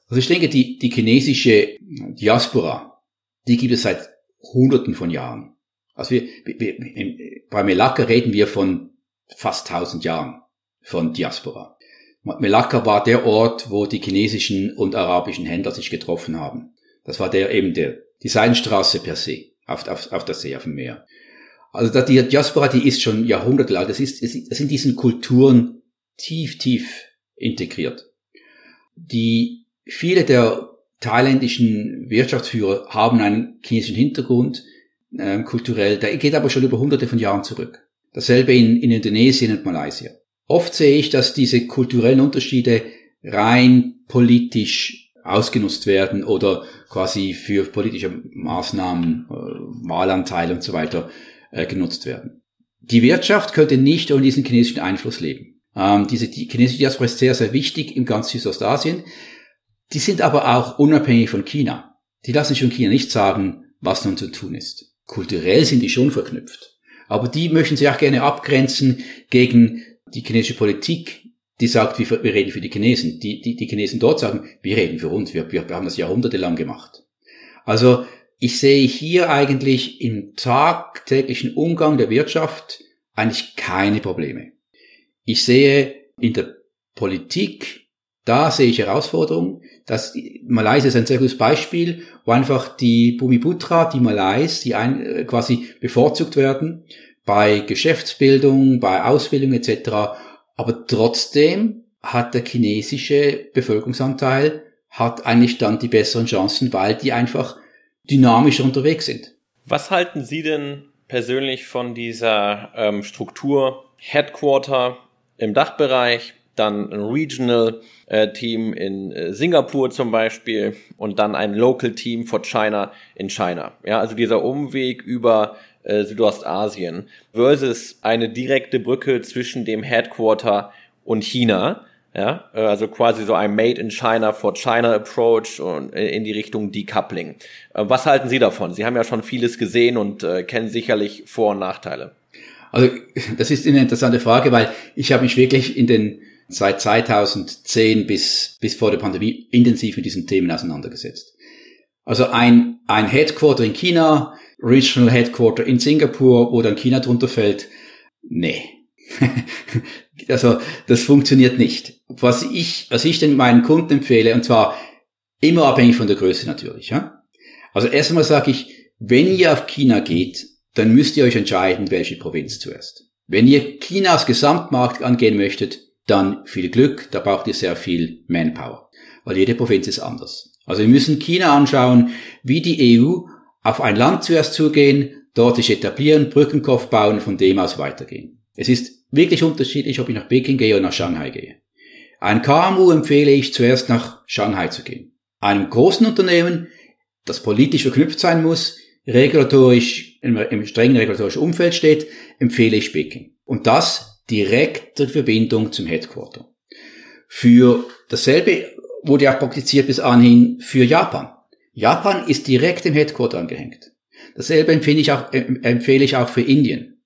Also 0.09 0.19
ich 0.19 0.27
denke, 0.27 0.49
die, 0.49 0.77
die 0.77 0.89
chinesische 0.89 1.69
Diaspora, 1.81 2.96
die 3.47 3.57
gibt 3.57 3.73
es 3.73 3.83
seit 3.83 4.09
Hunderten 4.41 4.93
von 4.93 5.09
Jahren. 5.09 5.55
Also 5.93 6.11
wir, 6.11 6.27
wir 6.45 7.41
bei 7.49 7.63
Melaka 7.63 8.03
reden 8.03 8.33
wir 8.33 8.47
von 8.47 8.91
fast 9.35 9.67
tausend 9.67 10.03
Jahren 10.03 10.41
von 10.81 11.13
Diaspora. 11.13 11.77
Melaka 12.23 12.85
war 12.85 13.03
der 13.03 13.25
Ort, 13.25 13.69
wo 13.69 13.85
die 13.85 14.01
chinesischen 14.01 14.75
und 14.75 14.95
arabischen 14.95 15.45
Händler 15.45 15.71
sich 15.71 15.89
getroffen 15.89 16.39
haben. 16.39 16.73
Das 17.03 17.19
war 17.19 17.29
der 17.29 17.51
eben 17.51 17.73
der, 17.73 17.99
die 18.21 18.27
Seidenstraße 18.27 18.99
per 18.99 19.15
se, 19.15 19.45
auf, 19.65 19.87
auf, 19.87 20.11
auf 20.11 20.25
der 20.25 20.35
See, 20.35 20.55
auf 20.55 20.63
dem 20.63 20.75
Meer. 20.75 21.05
Also 21.71 22.01
die 22.01 22.27
Diaspora, 22.27 22.67
die 22.67 22.87
ist 22.87 23.01
schon 23.01 23.25
Jahrhunderte 23.25 23.77
alt. 23.77 23.89
Das 23.89 23.99
ist, 23.99 24.21
das 24.21 24.33
ist 24.33 24.59
in 24.59 24.67
diesen 24.67 24.95
Kulturen 24.95 25.81
tief, 26.17 26.57
tief 26.57 27.05
integriert. 27.35 28.09
Die, 28.95 29.67
viele 29.85 30.23
der 30.25 30.69
thailändischen 30.99 32.09
Wirtschaftsführer 32.09 32.87
haben 32.89 33.19
einen 33.21 33.59
chinesischen 33.63 33.95
Hintergrund, 33.95 34.63
äh, 35.17 35.39
kulturell, 35.43 35.97
der 35.97 36.17
geht 36.17 36.35
aber 36.35 36.49
schon 36.49 36.63
über 36.63 36.79
hunderte 36.79 37.07
von 37.07 37.19
Jahren 37.19 37.43
zurück. 37.43 37.87
Dasselbe 38.13 38.53
in, 38.53 38.77
in 38.77 38.91
Indonesien 38.91 39.55
und 39.55 39.65
Malaysia. 39.65 40.11
Oft 40.47 40.73
sehe 40.73 40.97
ich, 40.97 41.09
dass 41.09 41.33
diese 41.33 41.67
kulturellen 41.67 42.21
Unterschiede 42.21 42.83
rein 43.23 43.95
politisch 44.07 45.11
ausgenutzt 45.23 45.87
werden 45.87 46.23
oder 46.23 46.63
quasi 46.89 47.33
für 47.33 47.65
politische 47.65 48.21
Maßnahmen, 48.33 49.25
äh, 49.29 49.33
Wahlanteile 49.89 50.53
und 50.53 50.63
so 50.63 50.73
weiter 50.73 51.09
äh, 51.51 51.65
genutzt 51.65 52.05
werden. 52.05 52.41
Die 52.79 53.01
Wirtschaft 53.01 53.53
könnte 53.53 53.77
nicht 53.77 54.11
ohne 54.11 54.21
diesen 54.21 54.45
chinesischen 54.45 54.79
Einfluss 54.79 55.19
leben. 55.19 55.61
Ähm, 55.75 56.07
diese 56.07 56.29
die 56.29 56.47
chinesische 56.49 56.79
Diaspora 56.79 57.05
ist 57.05 57.19
sehr, 57.19 57.35
sehr 57.35 57.51
wichtig 57.51 57.95
im 57.97 58.05
ganzen 58.05 58.39
Südostasien. 58.39 59.03
Die 59.93 59.99
sind 59.99 60.21
aber 60.21 60.55
auch 60.55 60.79
unabhängig 60.79 61.29
von 61.29 61.45
China. 61.45 61.97
Die 62.25 62.31
lassen 62.31 62.53
sich 62.53 62.61
von 62.61 62.71
China 62.71 62.89
nicht 62.89 63.11
sagen, 63.11 63.65
was 63.79 64.05
nun 64.05 64.17
zu 64.17 64.27
tun 64.31 64.55
ist. 64.55 64.95
kulturell 65.05 65.65
sind 65.65 65.79
die 65.79 65.89
schon 65.89 66.11
verknüpft. 66.11 66.77
Aber 67.07 67.29
die 67.29 67.49
möchten 67.49 67.77
sich 67.77 67.87
auch 67.87 67.97
gerne 67.97 68.21
abgrenzen 68.21 69.03
gegen 69.29 69.83
die 70.13 70.21
chinesische 70.21 70.55
Politik, 70.55 71.23
die 71.59 71.67
sagt, 71.67 71.97
wir, 71.97 72.23
wir 72.23 72.33
reden 72.33 72.51
für 72.51 72.61
die 72.61 72.69
Chinesen. 72.69 73.19
Die, 73.19 73.41
die, 73.41 73.55
die 73.55 73.67
Chinesen 73.67 73.99
dort 73.99 74.19
sagen, 74.19 74.47
wir 74.61 74.77
reden 74.77 74.99
für 74.99 75.09
uns, 75.09 75.33
wir, 75.33 75.51
wir 75.51 75.65
haben 75.69 75.85
das 75.85 75.97
jahrhundertelang 75.97 76.55
gemacht. 76.55 77.03
Also 77.65 78.05
ich 78.37 78.59
sehe 78.59 78.87
hier 78.87 79.29
eigentlich 79.31 80.01
im 80.01 80.35
tagtäglichen 80.35 81.55
Umgang 81.55 81.97
der 81.97 82.09
Wirtschaft 82.09 82.83
eigentlich 83.15 83.55
keine 83.55 83.99
Probleme. 83.99 84.51
Ich 85.25 85.43
sehe 85.43 85.95
in 86.19 86.33
der 86.33 86.57
Politik, 86.93 87.87
da 88.25 88.51
sehe 88.51 88.69
ich 88.69 88.79
Herausforderungen. 88.79 89.56
Das, 89.87 90.13
Malaysia 90.45 90.89
ist 90.89 90.95
ein 90.95 91.05
sehr 91.05 91.17
gutes 91.17 91.37
Beispiel, 91.37 92.03
wo 92.25 92.31
einfach 92.31 92.75
die 92.75 93.13
Bumiputra, 93.13 93.85
die 93.85 94.01
Malays, 94.01 94.59
die 94.59 94.75
ein, 94.75 95.03
äh, 95.03 95.23
quasi 95.23 95.69
bevorzugt 95.79 96.35
werden 96.35 96.83
bei 97.25 97.61
Geschäftsbildung, 97.61 98.79
bei 98.79 99.03
Ausbildung 99.03 99.53
etc. 99.53 99.89
Aber 100.55 100.85
trotzdem 100.85 101.85
hat 102.03 102.33
der 102.33 102.43
chinesische 102.45 103.47
Bevölkerungsanteil 103.53 104.63
hat 104.89 105.25
eigentlich 105.25 105.57
dann 105.57 105.79
die 105.79 105.87
besseren 105.87 106.25
Chancen, 106.25 106.71
weil 106.73 106.95
die 106.95 107.13
einfach 107.13 107.57
dynamischer 108.09 108.63
unterwegs 108.63 109.05
sind. 109.05 109.35
Was 109.65 109.91
halten 109.91 110.23
Sie 110.23 110.43
denn 110.43 110.83
persönlich 111.07 111.65
von 111.65 111.93
dieser 111.93 112.71
ähm, 112.75 113.03
Struktur 113.03 113.85
Headquarter 113.97 114.97
im 115.37 115.53
Dachbereich, 115.53 116.33
dann 116.59 116.91
ein 116.91 117.01
Regional 117.01 117.81
äh, 118.07 118.31
Team 118.33 118.73
in 118.73 119.11
äh, 119.11 119.33
Singapur 119.33 119.89
zum 119.91 120.11
Beispiel 120.11 120.75
und 120.97 121.19
dann 121.19 121.35
ein 121.35 121.53
Local 121.53 121.91
Team 121.91 122.25
for 122.25 122.41
China 122.41 122.91
in 123.15 123.29
China. 123.29 123.73
Ja, 123.85 123.99
also 123.99 124.15
dieser 124.15 124.43
Umweg 124.43 125.01
über 125.03 125.57
äh, 125.87 126.03
Südostasien 126.03 127.07
versus 127.33 127.99
eine 128.01 128.27
direkte 128.27 128.77
Brücke 128.77 129.21
zwischen 129.21 129.63
dem 129.63 129.83
Headquarter 129.83 130.73
und 131.05 131.23
China. 131.23 131.85
Ja, 132.13 132.49
äh, 132.53 132.59
also 132.59 132.89
quasi 132.89 133.23
so 133.23 133.33
ein 133.33 133.55
Made 133.55 133.79
in 133.79 133.89
China 133.89 134.33
for 134.33 134.53
China 134.53 134.95
Approach 134.95 135.61
und 135.61 135.95
äh, 135.95 136.09
in 136.09 136.25
die 136.25 136.33
Richtung 136.33 136.73
Decoupling. 136.73 137.35
Was 137.73 138.05
halten 138.05 138.27
Sie 138.27 138.39
davon? 138.39 138.73
Sie 138.73 138.85
haben 138.85 138.97
ja 138.97 139.05
schon 139.05 139.23
vieles 139.23 139.57
gesehen 139.57 139.95
und 139.95 140.25
kennen 140.47 140.67
sicherlich 140.67 141.23
Vor- 141.25 141.51
und 141.51 141.59
Nachteile. 141.59 142.11
Also 142.71 142.89
das 143.37 143.49
ist 143.51 143.65
eine 143.65 143.79
interessante 143.79 144.19
Frage, 144.19 144.51
weil 144.51 144.69
ich 144.95 145.13
habe 145.13 145.23
mich 145.23 145.37
wirklich 145.37 145.77
in 145.77 145.87
den 145.87 146.21
seit 146.47 146.81
2010 146.81 148.07
bis 148.07 148.57
bis 148.61 148.75
vor 148.75 148.91
der 148.91 148.97
Pandemie 148.97 149.47
intensiv 149.51 149.97
mit 149.97 150.05
diesen 150.05 150.27
Themen 150.27 150.49
auseinandergesetzt. 150.51 151.35
Also 152.03 152.27
ein 152.27 152.79
ein 152.87 153.07
Headquarter 153.07 153.63
in 153.63 153.73
China, 153.73 154.33
Regional 154.61 155.11
Headquarter 155.11 155.65
in 155.65 155.79
Singapur, 155.79 156.51
wo 156.51 156.61
dann 156.61 156.75
China 156.75 156.99
drunter 156.99 157.27
fällt. 157.27 157.67
Nee. 158.21 158.63
also, 160.27 160.59
das 160.87 161.03
funktioniert 161.03 161.57
nicht. 161.57 162.01
Was 162.07 162.43
ich, 162.43 162.87
was 162.89 163.05
ich 163.05 163.19
denn 163.19 163.35
meinen 163.35 163.63
Kunden 163.63 163.93
empfehle, 163.93 164.33
und 164.33 164.43
zwar 164.43 164.77
immer 165.39 165.65
abhängig 165.65 165.95
von 165.95 166.07
der 166.07 166.15
Größe 166.15 166.47
natürlich, 166.47 166.89
ja. 166.89 167.23
Also 167.73 167.87
erstmal 167.87 168.23
sage 168.23 168.51
ich, 168.51 168.73
wenn 168.99 169.27
ihr 169.27 169.53
auf 169.53 169.67
China 169.67 169.99
geht, 169.99 170.47
dann 170.73 170.93
müsst 170.93 171.17
ihr 171.17 171.25
euch 171.25 171.35
entscheiden, 171.35 171.91
welche 171.91 172.17
Provinz 172.17 172.59
zuerst. 172.59 173.05
Wenn 173.27 173.47
ihr 173.47 173.79
Chinas 173.79 174.25
Gesamtmarkt 174.25 175.03
angehen 175.03 175.37
möchtet, 175.37 175.86
dann 176.07 176.45
viel 176.45 176.69
Glück, 176.69 177.09
da 177.11 177.19
braucht 177.19 177.47
ihr 177.47 177.53
sehr 177.53 177.75
viel 177.75 178.23
Manpower, 178.27 178.89
weil 179.23 179.37
jede 179.37 179.55
Provinz 179.55 179.87
ist 179.87 179.99
anders. 179.99 180.53
Also 180.65 180.81
wir 180.81 180.89
müssen 180.89 181.19
China 181.19 181.55
anschauen, 181.55 182.09
wie 182.43 182.61
die 182.61 182.99
EU 182.99 183.19
auf 183.61 183.81
ein 183.81 183.95
Land 183.95 184.23
zuerst 184.23 184.53
zugehen, 184.53 185.27
dort 185.33 185.57
sich 185.57 185.69
etablieren, 185.69 186.29
Brückenkopf 186.29 186.87
bauen, 186.87 187.19
von 187.21 187.37
dem 187.37 187.59
aus 187.59 187.77
weitergehen. 187.77 188.41
Es 188.55 188.69
ist 188.69 189.05
wirklich 189.11 189.43
unterschiedlich, 189.43 189.99
ob 189.99 190.09
ich 190.09 190.15
nach 190.15 190.27
Peking 190.27 190.57
gehe 190.57 190.73
oder 190.73 190.83
nach 190.83 190.93
Shanghai 190.93 191.29
gehe. 191.29 191.57
Ein 192.19 192.41
KMU 192.41 192.91
empfehle 192.91 193.31
ich 193.31 193.53
zuerst 193.53 193.89
nach 193.89 194.23
Shanghai 194.25 194.69
zu 194.69 194.83
gehen. 194.83 195.13
Einem 195.39 195.69
großen 195.69 196.07
Unternehmen, 196.07 196.67
das 197.25 197.43
politisch 197.43 197.83
verknüpft 197.83 198.19
sein 198.19 198.41
muss, 198.41 198.79
regulatorisch, 199.05 200.19
im 200.21 200.65
strengen 200.65 200.97
regulatorischen 200.97 201.41
Umfeld 201.41 201.75
steht, 201.75 202.07
empfehle 202.39 202.75
ich 202.75 202.91
Peking. 202.91 203.35
Und 203.45 203.67
das 203.67 204.06
direkt 204.29 204.99
in 204.99 205.09
Verbindung 205.09 205.71
zum 205.71 205.85
Headquarter. 205.85 206.49
Für 207.27 207.85
dasselbe 208.09 208.71
wurde 209.03 209.25
ja 209.25 209.33
praktiziert 209.33 209.87
bis 209.87 209.99
anhin 209.99 210.59
für 210.59 210.83
Japan. 210.83 211.29
Japan 211.73 212.27
ist 212.27 212.47
direkt 212.47 212.85
im 212.85 212.93
Headquarter 212.93 213.39
angehängt. 213.39 213.91
Dasselbe 214.35 214.71
empfehle 214.71 214.99
ich 214.99 215.11
auch, 215.11 215.31
äh, 215.33 215.45
empfehle 215.61 216.03
ich 216.03 216.15
auch 216.15 216.29
für 216.29 216.41
Indien. 216.41 217.01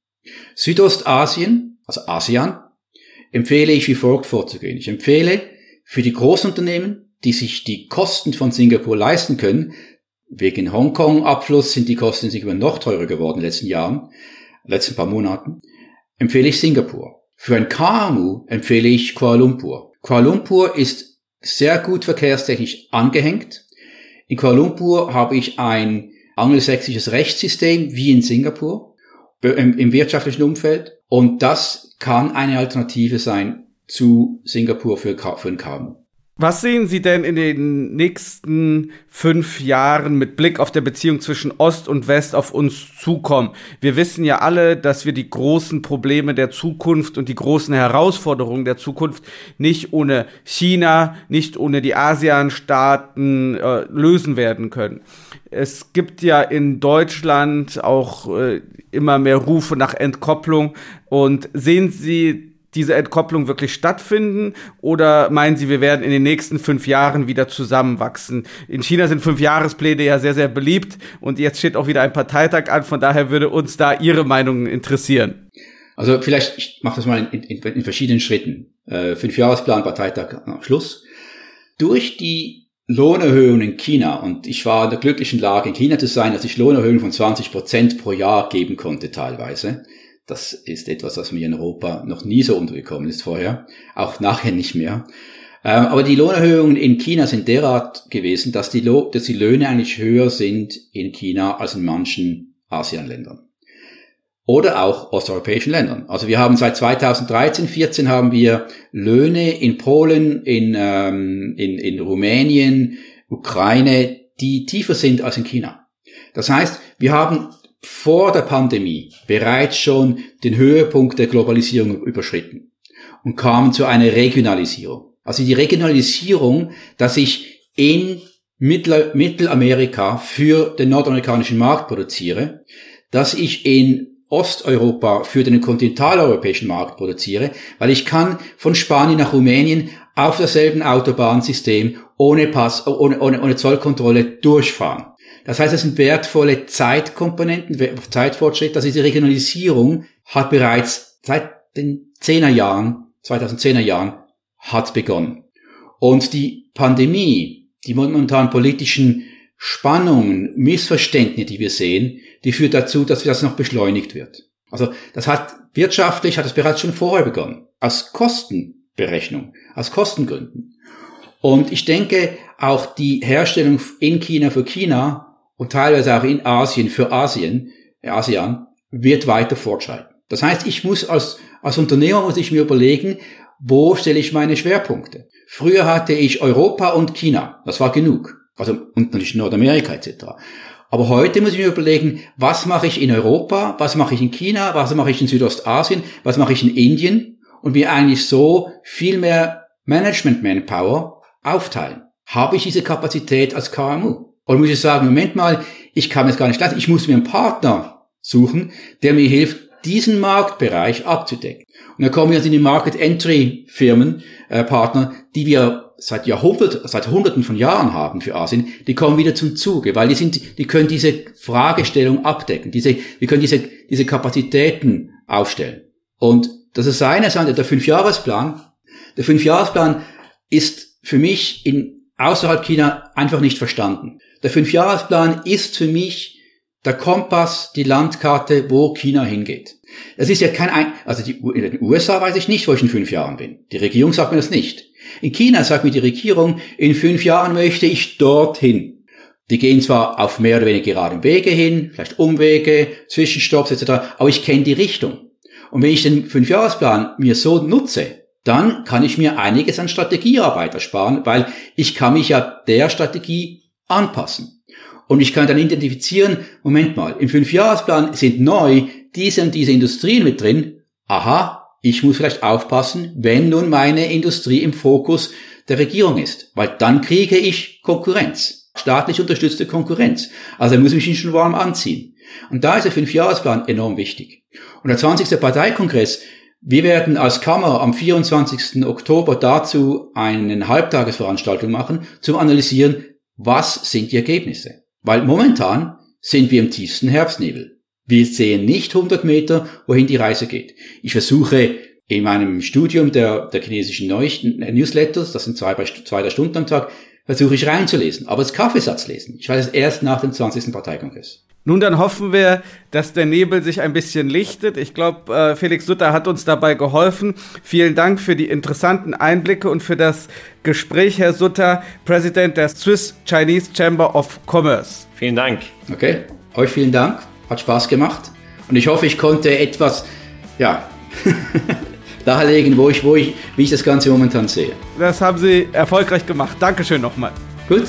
Südostasien, 0.56 1.80
also 1.86 2.02
ASEAN, 2.08 2.60
empfehle 3.32 3.72
ich 3.74 3.88
wie 3.88 3.96
folgt 3.96 4.26
vorzugehen. 4.26 4.78
Ich 4.78 4.88
empfehle 4.88 5.42
für 5.84 6.02
die 6.02 6.14
Großunternehmen, 6.14 7.14
die 7.24 7.34
sich 7.34 7.64
die 7.64 7.88
Kosten 7.88 8.34
von 8.34 8.52
Singapur 8.52 8.98
leisten 8.98 9.38
können, 9.38 9.74
wegen 10.30 10.72
Hongkong-Abfluss 10.72 11.74
sind 11.74 11.90
die 11.90 11.96
Kosten 11.96 12.28
in 12.28 12.32
Singapur 12.32 12.54
noch 12.54 12.80
teurer 12.80 13.06
geworden 13.06 13.38
in 13.38 13.42
den 13.42 13.48
letzten 13.48 13.68
Jahren, 13.68 14.10
letzten 14.64 14.96
paar 14.96 15.06
Monaten, 15.06 15.62
empfehle 16.22 16.50
ich 16.50 16.60
Singapur. 16.60 17.24
Für 17.36 17.56
ein 17.56 17.68
KMU 17.68 18.46
empfehle 18.46 18.88
ich 18.88 19.16
Kuala 19.16 19.38
Lumpur. 19.38 19.94
Kuala 20.02 20.26
Lumpur 20.26 20.78
ist 20.78 21.20
sehr 21.40 21.80
gut 21.80 22.06
verkehrstechnisch 22.06 22.90
angehängt. 22.92 23.66
In 24.28 24.38
Kuala 24.38 24.58
Lumpur 24.58 25.16
habe 25.16 25.36
ich 25.36 25.58
ein 25.58 26.12
angelsächsisches 26.36 27.12
Rechtssystem 27.12 27.96
wie 27.96 28.12
in 28.12 28.22
Singapur 28.22 28.94
im, 29.42 29.80
im 29.80 29.92
wirtschaftlichen 29.92 30.44
Umfeld 30.44 31.00
und 31.08 31.42
das 31.42 31.96
kann 31.98 32.36
eine 32.36 32.60
Alternative 32.60 33.18
sein 33.18 33.66
zu 33.88 34.42
Singapur 34.44 34.98
für, 34.98 35.18
für 35.18 35.48
ein 35.48 35.58
KMU. 35.58 36.01
Was 36.42 36.62
sehen 36.62 36.88
Sie 36.88 37.04
denn 37.04 37.24
in 37.24 37.36
den 37.36 37.96
nächsten 37.96 38.94
fünf 39.08 39.60
Jahren 39.60 40.16
mit 40.16 40.36
Blick 40.38 40.60
auf 40.60 40.72
der 40.72 40.82
Beziehung 40.82 41.22
zwischen 41.22 41.54
Ost 41.60 41.88
und 41.88 42.08
West 42.08 42.34
auf 42.34 42.52
uns 42.52 42.98
zukommen? 42.98 43.52
Wir 43.80 43.96
wissen 43.96 44.24
ja 44.24 44.40
alle, 44.40 44.76
dass 44.76 45.06
wir 45.06 45.14
die 45.14 45.30
großen 45.30 45.84
Probleme 45.84 46.34
der 46.34 46.50
Zukunft 46.50 47.20
und 47.20 47.30
die 47.30 47.36
großen 47.36 47.76
Herausforderungen 47.76 48.66
der 48.66 48.78
Zukunft 48.78 49.24
nicht 49.60 49.94
ohne 49.94 50.26
China, 50.44 51.16
nicht 51.30 51.58
ohne 51.58 51.80
die 51.80 51.96
ASEAN-Staaten 51.96 53.58
äh, 53.58 53.82
lösen 53.92 54.36
werden 54.36 54.72
können. 54.72 55.02
Es 55.52 55.94
gibt 55.94 56.24
ja 56.24 56.42
in 56.42 56.80
Deutschland 56.80 57.84
auch 57.84 58.36
äh, 58.36 58.62
immer 58.90 59.20
mehr 59.20 59.38
Rufe 59.38 59.76
nach 59.76 59.94
Entkopplung. 59.94 60.74
Und 61.06 61.50
sehen 61.54 61.92
Sie 61.92 62.51
diese 62.74 62.94
Entkopplung 62.96 63.48
wirklich 63.48 63.74
stattfinden? 63.74 64.54
Oder 64.82 65.30
meinen 65.30 65.58
Sie, 65.58 65.70
wir 65.70 65.82
werden 65.82 66.04
in 66.04 66.12
den 66.12 66.24
nächsten 66.24 66.60
fünf 66.60 66.88
Jahren 66.88 67.28
wieder 67.28 67.48
zusammenwachsen? 67.48 68.48
In 68.68 68.84
China 68.84 69.08
sind 69.08 69.22
fünf 69.22 69.40
Jahrespläne 69.40 70.04
ja 70.04 70.20
sehr, 70.20 70.34
sehr 70.34 70.48
beliebt 70.48 70.98
und 71.20 71.40
jetzt 71.40 71.60
steht 71.60 71.76
auch 71.76 71.88
wieder 71.88 72.02
ein 72.02 72.14
Parteitag 72.14 72.70
an. 72.70 72.84
Von 72.84 73.00
daher 73.00 73.30
würde 73.30 73.50
uns 73.50 73.78
da 73.78 73.94
Ihre 73.94 74.26
Meinung 74.26 74.68
interessieren. 74.68 75.50
Also 75.96 76.22
vielleicht, 76.22 76.58
ich 76.58 76.80
mache 76.84 76.96
das 76.96 77.06
mal 77.06 77.28
in, 77.32 77.44
in, 77.44 77.62
in 77.62 77.84
verschiedenen 77.84 78.20
Schritten. 78.20 78.74
Äh, 78.86 79.16
Fünfjahresplan, 79.16 79.84
Parteitag, 79.84 80.42
Schluss. 80.62 81.04
Durch 81.78 82.18
die 82.18 82.70
Lohnerhöhungen 82.88 83.62
in 83.62 83.78
China 83.78 84.16
und 84.16 84.48
ich 84.48 84.66
war 84.66 84.86
in 84.86 84.90
der 84.90 85.00
glücklichen 85.00 85.40
Lage, 85.40 85.70
in 85.70 85.76
China 85.76 85.98
zu 85.98 86.08
sein, 86.08 86.34
dass 86.34 86.44
ich 86.44 86.58
Lohnerhöhungen 86.58 87.00
von 87.00 87.12
20 87.12 87.52
Prozent 87.52 87.98
pro 87.98 88.12
Jahr 88.12 88.50
geben 88.50 88.76
konnte 88.76 89.12
teilweise 89.12 89.84
das 90.26 90.54
ist 90.54 90.88
etwas, 90.88 91.18
was 91.18 91.32
mir 91.32 91.46
in 91.46 91.54
Europa 91.54 92.04
noch 92.06 92.24
nie 92.24 92.44
so 92.44 92.58
untergekommen 92.58 93.10
ist 93.10 93.24
vorher, 93.24 93.68
auch 93.96 94.20
nachher 94.20 94.52
nicht 94.52 94.76
mehr. 94.76 95.06
Ähm, 95.64 95.86
aber 95.88 96.04
die 96.04 96.16
Lohnerhöhungen 96.16 96.76
in 96.76 96.98
China 96.98 97.28
sind 97.28 97.48
derart 97.48 98.10
gewesen, 98.10 98.52
dass 98.52 98.70
die, 98.70 98.82
Lo 98.82 99.10
dass 99.12 99.24
die 99.24 99.34
Löhne 99.34 99.68
eigentlich 99.70 99.98
höher 99.98 100.30
sind 100.30 100.80
in 100.92 101.12
China 101.12 101.58
als 101.58 101.76
in 101.76 101.84
manchen 101.84 102.56
ASEAN-Ländern. 102.70 103.48
Oder 104.46 104.82
auch 104.82 105.14
osteuropäischen 105.14 105.72
Ländern. 105.72 106.06
Also 106.08 106.28
wir 106.28 106.40
haben 106.40 106.58
seit 106.58 106.76
2013, 106.76 107.68
14 107.68 108.10
haben 108.10 108.32
wir 108.32 108.68
Löhne 108.92 109.60
in 109.60 109.78
Polen, 109.78 110.44
in, 110.44 110.76
ähm, 110.76 111.54
in, 111.58 111.78
in 111.78 112.00
Rumänien, 112.00 112.98
Ukraine, 113.30 114.20
die 114.42 114.66
tiefer 114.66 114.96
sind 114.96 115.22
als 115.22 115.38
in 115.38 115.44
China. 115.44 115.88
Das 116.34 116.50
heißt, 116.50 116.80
wir 116.98 117.12
haben 117.12 117.50
vor 117.84 118.32
der 118.32 118.42
Pandemie 118.42 119.12
bereits 119.28 119.78
schon 119.78 120.20
den 120.44 120.56
Höhepunkt 120.56 121.20
der 121.20 121.28
Globalisierung 121.28 122.04
überschritten 122.04 122.72
und 123.24 123.36
kamen 123.36 123.74
zu 123.74 123.86
einer 123.86 124.12
Regionalisierung. 124.14 125.14
Also 125.24 125.44
die 125.44 125.54
Regionalisierung, 125.54 126.72
dass 126.98 127.18
ich 127.18 127.70
in 127.76 128.22
Mittel 128.58 129.12
Mittelamerika 129.16 130.18
für 130.18 130.76
den 130.76 130.90
nordamerikanischen 130.90 131.58
Markt 131.58 131.88
produziere, 131.88 132.64
dass 133.10 133.34
ich 133.34 133.66
in 133.66 134.08
Osteuropa 134.30 135.24
für 135.24 135.44
den 135.44 135.60
kontinentaleuropäischen 135.60 136.68
Markt 136.68 136.98
produziere, 136.98 137.52
weil 137.80 137.90
ich 137.90 138.06
kann 138.06 138.40
von 138.58 138.76
Spanien 138.76 139.18
nach 139.18 139.34
Rumänien 139.34 139.90
auf 140.16 140.38
derselben 140.38 140.84
Autobahnsystem 140.84 141.98
ohne 142.18 142.48
Pass, 142.48 142.88
ohne, 142.88 143.20
ohne, 143.20 143.42
ohne 143.42 143.56
Zollkontrolle 143.56 144.24
durchfahren. 144.24 145.06
Das 145.46 145.60
heißt, 145.60 145.74
es 145.74 145.82
sind 145.82 145.98
wertvolle 145.98 146.66
Zeitkomponenten, 146.66 147.80
Zeitfortschritt. 148.10 148.76
Also 148.76 148.88
diese 148.88 149.04
Regionalisierung 149.04 150.06
hat 150.26 150.50
bereits 150.50 151.20
seit 151.24 151.52
den 151.76 152.14
10er 152.22 152.50
Jahren, 152.50 153.08
2010er 153.26 153.80
Jahren, 153.80 154.14
hat 154.60 154.94
begonnen. 154.94 155.46
Und 156.00 156.34
die 156.34 156.70
Pandemie, 156.74 157.70
die 157.86 157.94
momentan 157.94 158.50
politischen 158.50 159.24
Spannungen, 159.58 160.54
Missverständnisse, 160.56 161.46
die 161.46 161.60
wir 161.60 161.70
sehen, 161.70 162.20
die 162.44 162.52
führt 162.52 162.74
dazu, 162.74 163.06
dass 163.06 163.24
das 163.24 163.44
noch 163.44 163.56
beschleunigt 163.56 164.16
wird. 164.16 164.50
Also 164.72 164.92
das 165.14 165.28
hat 165.28 165.54
wirtschaftlich 165.74 166.38
hat 166.38 166.46
es 166.46 166.54
bereits 166.54 166.82
schon 166.82 166.94
vorher 166.94 167.26
begonnen. 167.26 167.68
Aus 167.80 168.12
Kostenberechnung, 168.12 169.54
aus 169.76 169.92
Kostengründen. 169.92 170.76
Und 171.42 171.72
ich 171.72 171.86
denke, 171.86 172.38
auch 172.58 172.94
die 172.96 173.22
Herstellung 173.24 173.80
in 174.00 174.20
China 174.20 174.50
für 174.52 174.64
China 174.64 175.31
und 175.62 175.72
teilweise 175.72 176.18
auch 176.18 176.24
in 176.24 176.44
Asien 176.44 176.90
für 176.90 177.12
Asien, 177.12 177.72
äh, 178.02 178.10
ASEAN, 178.10 178.66
wird 178.90 179.28
weiter 179.28 179.56
fortschreiten. 179.56 180.08
Das 180.28 180.42
heißt, 180.42 180.66
ich 180.66 180.84
muss 180.84 181.08
als, 181.08 181.38
als 181.62 181.78
Unternehmer 181.78 182.24
muss 182.24 182.38
ich 182.38 182.52
mir 182.52 182.64
überlegen, 182.64 183.20
wo 183.60 183.94
stelle 183.94 184.18
ich 184.18 184.34
meine 184.34 184.58
Schwerpunkte? 184.58 185.28
Früher 185.48 185.86
hatte 185.86 186.14
ich 186.14 186.42
Europa 186.42 186.90
und 186.90 187.14
China. 187.14 187.62
Das 187.68 187.80
war 187.80 187.92
genug. 187.92 188.40
Also, 188.58 188.76
und 188.96 189.14
natürlich 189.14 189.36
Nordamerika 189.36 189.94
etc. 189.94 190.26
Aber 190.90 191.10
heute 191.10 191.42
muss 191.42 191.52
ich 191.52 191.60
mir 191.60 191.68
überlegen, 191.68 192.22
was 192.38 192.66
mache 192.66 192.88
ich 192.88 193.00
in 193.00 193.12
Europa, 193.12 193.76
was 193.78 193.96
mache 193.96 194.16
ich 194.16 194.22
in 194.24 194.32
China, 194.32 194.74
was 194.74 194.96
mache 194.96 195.12
ich 195.12 195.22
in 195.22 195.28
Südostasien, 195.28 196.02
was 196.24 196.38
mache 196.38 196.54
ich 196.54 196.64
in 196.64 196.76
Indien 196.76 197.40
und 197.62 197.74
mir 197.74 197.92
eigentlich 197.92 198.26
so 198.26 198.72
viel 198.82 199.20
mehr 199.20 199.68
Management 199.86 200.42
Manpower 200.42 201.22
aufteilen. 201.44 202.02
Habe 202.26 202.56
ich 202.56 202.64
diese 202.64 202.82
Kapazität 202.82 203.54
als 203.54 203.72
KMU? 203.72 204.31
Oder 204.52 204.60
muss 204.60 204.70
ich 204.70 204.82
sagen, 204.82 205.06
Moment 205.06 205.38
mal, 205.38 205.64
ich 205.94 206.10
kann 206.10 206.28
es 206.28 206.36
gar 206.36 206.50
nicht 206.50 206.60
leisten, 206.60 206.78
ich 206.78 206.90
muss 206.90 207.08
mir 207.08 207.14
einen 207.14 207.24
Partner 207.24 208.06
suchen, 208.20 208.74
der 209.02 209.14
mir 209.14 209.30
hilft, 209.30 209.62
diesen 209.86 210.20
Marktbereich 210.20 211.06
abzudecken. 211.06 211.64
Und 211.98 212.04
dann 212.04 212.12
kommen 212.12 212.34
wir 212.34 212.44
in 212.44 212.52
die 212.52 212.60
Market 212.60 213.00
Entry 213.00 213.66
Firmen, 213.70 214.24
äh, 214.50 214.66
Partner, 214.66 215.14
die 215.36 215.46
wir 215.46 215.94
seit 215.96 216.28
Jahrhunderten, 216.28 216.82
seit 216.84 217.08
Hunderten 217.08 217.44
von 217.44 217.56
Jahren 217.56 217.94
haben 217.94 218.20
für 218.20 218.36
Asien, 218.36 218.68
die 218.88 218.94
kommen 218.94 219.18
wieder 219.18 219.34
zum 219.36 219.56
Zuge, 219.56 219.96
weil 219.96 220.10
die 220.10 220.16
sind, 220.16 220.58
die 220.58 220.66
können 220.66 220.90
diese 220.90 221.14
Fragestellung 221.40 222.26
abdecken, 222.26 222.72
diese, 222.72 222.98
die 223.22 223.28
können 223.28 223.42
diese, 223.42 223.60
diese 223.90 224.04
Kapazitäten 224.04 225.12
aufstellen. 225.28 225.84
Und 226.18 226.50
das 226.74 226.88
ist 226.88 227.02
eine 227.02 227.32
Seite, 227.32 227.54
der 227.54 227.64
Fünfjahresplan. 227.64 228.62
Der 229.16 229.24
Fünfjahresplan 229.24 230.02
ist 230.50 230.98
für 231.04 231.20
mich 231.20 231.66
in, 231.66 232.02
außerhalb 232.18 232.66
China 232.66 233.12
einfach 233.16 233.40
nicht 233.40 233.58
verstanden. 233.58 234.20
Der 234.44 234.50
Fünfjahresplan 234.50 235.42
ist 235.46 235.78
für 235.78 235.88
mich 235.88 236.40
der 236.84 236.94
Kompass, 236.94 237.72
die 237.76 237.84
Landkarte, 237.84 238.70
wo 238.70 238.94
China 238.94 239.24
hingeht. 239.24 239.76
Das 240.18 240.30
ist 240.30 240.42
ja 240.42 240.48
kein, 240.48 240.70
ein 240.70 240.94
also 241.06 241.24
die, 241.24 241.40
in 241.54 241.62
den 241.62 241.82
USA 241.82 242.20
weiß 242.20 242.36
ich 242.36 242.48
nicht, 242.48 242.68
wo 242.68 242.74
ich 242.74 242.82
in 242.82 242.90
fünf 242.90 243.12
Jahren 243.12 243.38
bin. 243.38 243.60
Die 243.72 243.78
Regierung 243.78 244.14
sagt 244.14 244.32
mir 244.32 244.38
das 244.38 244.50
nicht. 244.50 244.86
In 245.22 245.32
China 245.32 245.64
sagt 245.64 245.84
mir 245.84 245.92
die 245.92 246.00
Regierung, 246.00 246.60
in 246.78 246.96
fünf 246.96 247.24
Jahren 247.24 247.54
möchte 247.54 247.86
ich 247.86 248.18
dorthin. 248.18 249.06
Die 249.50 249.60
gehen 249.60 249.82
zwar 249.82 250.20
auf 250.20 250.40
mehr 250.40 250.58
oder 250.58 250.66
weniger 250.66 250.94
geraden 250.94 251.24
Wege 251.24 251.50
hin, 251.50 251.92
vielleicht 251.94 252.20
Umwege, 252.20 252.88
Zwischenstopps 253.10 253.72
etc., 253.72 253.90
aber 254.18 254.30
ich 254.30 254.46
kenne 254.46 254.64
die 254.64 254.74
Richtung. 254.74 255.32
Und 255.72 255.82
wenn 255.82 255.92
ich 255.92 256.04
den 256.04 256.26
Fünfjahresplan 256.26 257.16
mir 257.18 257.36
so 257.36 257.62
nutze, 257.62 258.22
dann 258.44 258.86
kann 258.86 259.04
ich 259.04 259.18
mir 259.18 259.38
einiges 259.38 259.78
an 259.78 259.88
Strategiearbeit 259.88 260.74
ersparen, 260.74 261.26
weil 261.26 261.48
ich 261.76 261.96
kann 261.96 262.14
mich 262.14 262.30
ja 262.30 262.62
der 262.66 262.90
Strategie 262.90 263.61
anpassen. 263.92 264.64
Und 265.08 265.20
ich 265.20 265.34
kann 265.34 265.48
dann 265.48 265.58
identifizieren, 265.58 266.38
Moment 266.64 266.96
mal, 266.96 267.16
im 267.20 267.30
Fünfjahresplan 267.30 268.14
sind 268.14 268.40
neu 268.40 268.84
diese 269.16 269.42
und 269.42 269.54
diese 269.54 269.72
Industrien 269.72 270.24
mit 270.24 270.40
drin. 270.40 270.84
Aha, 271.08 271.68
ich 271.82 272.04
muss 272.04 272.18
vielleicht 272.18 272.44
aufpassen, 272.44 273.14
wenn 273.18 273.50
nun 273.50 273.70
meine 273.70 274.12
Industrie 274.12 274.60
im 274.60 274.72
Fokus 274.72 275.32
der 275.68 275.80
Regierung 275.80 276.18
ist, 276.18 276.52
weil 276.56 276.76
dann 276.78 277.02
kriege 277.02 277.38
ich 277.38 277.82
Konkurrenz, 277.82 278.72
staatlich 278.76 279.20
unterstützte 279.20 279.66
Konkurrenz. 279.66 280.30
Also 280.58 280.78
muss 280.78 280.94
ich 280.94 281.08
mich 281.08 281.20
schon 281.20 281.34
warm 281.34 281.56
anziehen. 281.56 282.16
Und 282.50 282.64
da 282.64 282.78
ist 282.78 282.84
der 282.84 282.92
Fünfjahresplan 282.92 283.68
enorm 283.68 283.98
wichtig. 283.98 284.44
Und 284.84 284.90
der 284.90 284.98
20. 284.98 285.40
Parteikongress, 285.40 286.22
wir 286.62 286.84
werden 286.84 287.18
als 287.18 287.42
Kammer 287.42 287.82
am 287.82 287.94
24. 287.94 288.86
Oktober 288.86 289.36
dazu 289.36 290.12
eine 290.14 290.68
Halbtagesveranstaltung 290.68 291.72
machen, 291.72 292.08
zum 292.22 292.38
Analysieren, 292.38 293.06
was 293.44 293.90
sind 293.92 294.12
die 294.12 294.18
Ergebnisse. 294.18 294.84
Weil 295.02 295.24
momentan 295.24 295.98
sind 296.20 296.52
wir 296.52 296.62
im 296.62 296.70
tiefsten 296.70 297.08
Herbstnebel. 297.08 297.80
Wir 298.06 298.26
sehen 298.26 298.66
nicht 298.66 298.96
100 298.96 299.24
Meter, 299.24 299.68
wohin 299.88 300.08
die 300.08 300.16
Reise 300.16 300.48
geht. 300.48 300.76
Ich 301.02 301.12
versuche 301.12 301.76
in 302.08 302.24
meinem 302.24 302.62
Studium 302.62 303.12
der, 303.12 303.48
der 303.48 303.62
chinesischen 303.62 304.08
Newsletters, 304.08 305.32
das 305.32 305.46
sind 305.46 305.58
zwei, 305.58 305.76
zwei 305.84 306.30
Stunden 306.30 306.58
am 306.58 306.68
Tag, 306.68 306.92
versuche 307.26 307.56
ich 307.56 307.68
reinzulesen. 307.68 308.28
Aber 308.28 308.44
das 308.44 308.54
Kaffeesatz 308.54 309.08
lesen. 309.08 309.38
Ich 309.40 309.48
weiß 309.48 309.68
es 309.68 309.74
erst 309.74 310.04
nach 310.04 310.22
dem 310.22 310.34
20. 310.34 310.72
Parteikongress. 310.72 311.46
Nun, 311.64 311.80
dann 311.80 312.00
hoffen 312.00 312.34
wir, 312.34 312.64
dass 312.90 313.14
der 313.14 313.28
Nebel 313.28 313.62
sich 313.62 313.82
ein 313.82 313.94
bisschen 313.94 314.30
lichtet. 314.30 314.78
Ich 314.78 314.96
glaube, 314.96 315.32
äh, 315.34 315.56
Felix 315.56 315.86
Sutter 315.86 316.12
hat 316.12 316.28
uns 316.28 316.44
dabei 316.44 316.74
geholfen. 316.74 317.36
Vielen 317.62 317.94
Dank 317.94 318.20
für 318.20 318.36
die 318.36 318.50
interessanten 318.50 319.14
Einblicke 319.14 319.70
und 319.70 319.84
für 319.84 319.96
das 319.96 320.28
Gespräch, 320.64 321.20
Herr 321.20 321.34
Sutter, 321.34 321.84
Präsident 322.04 322.58
der 322.58 322.68
Swiss 322.70 323.14
Chinese 323.26 323.70
Chamber 323.76 324.16
of 324.16 324.40
Commerce. 324.48 325.06
Vielen 325.14 325.36
Dank. 325.36 325.60
Okay, 325.92 326.22
euch 326.56 326.72
vielen 326.72 326.92
Dank. 326.92 327.20
Hat 327.48 327.60
Spaß 327.60 327.88
gemacht. 327.88 328.32
Und 328.68 328.76
ich 328.76 328.88
hoffe, 328.88 329.06
ich 329.06 329.20
konnte 329.20 329.56
etwas, 329.56 330.06
ja, 330.58 330.84
darlegen, 332.26 332.76
wo 332.76 332.90
ich, 332.90 333.04
wo 333.04 333.16
ich, 333.16 333.36
wie 333.56 333.64
ich 333.64 333.70
das 333.70 333.84
Ganze 333.84 334.10
momentan 334.10 334.48
sehe. 334.48 334.72
Das 334.98 335.22
haben 335.22 335.38
Sie 335.38 335.68
erfolgreich 335.74 336.26
gemacht. 336.26 336.58
Dankeschön 336.60 337.02
nochmal. 337.02 337.32
Gut. 337.68 337.84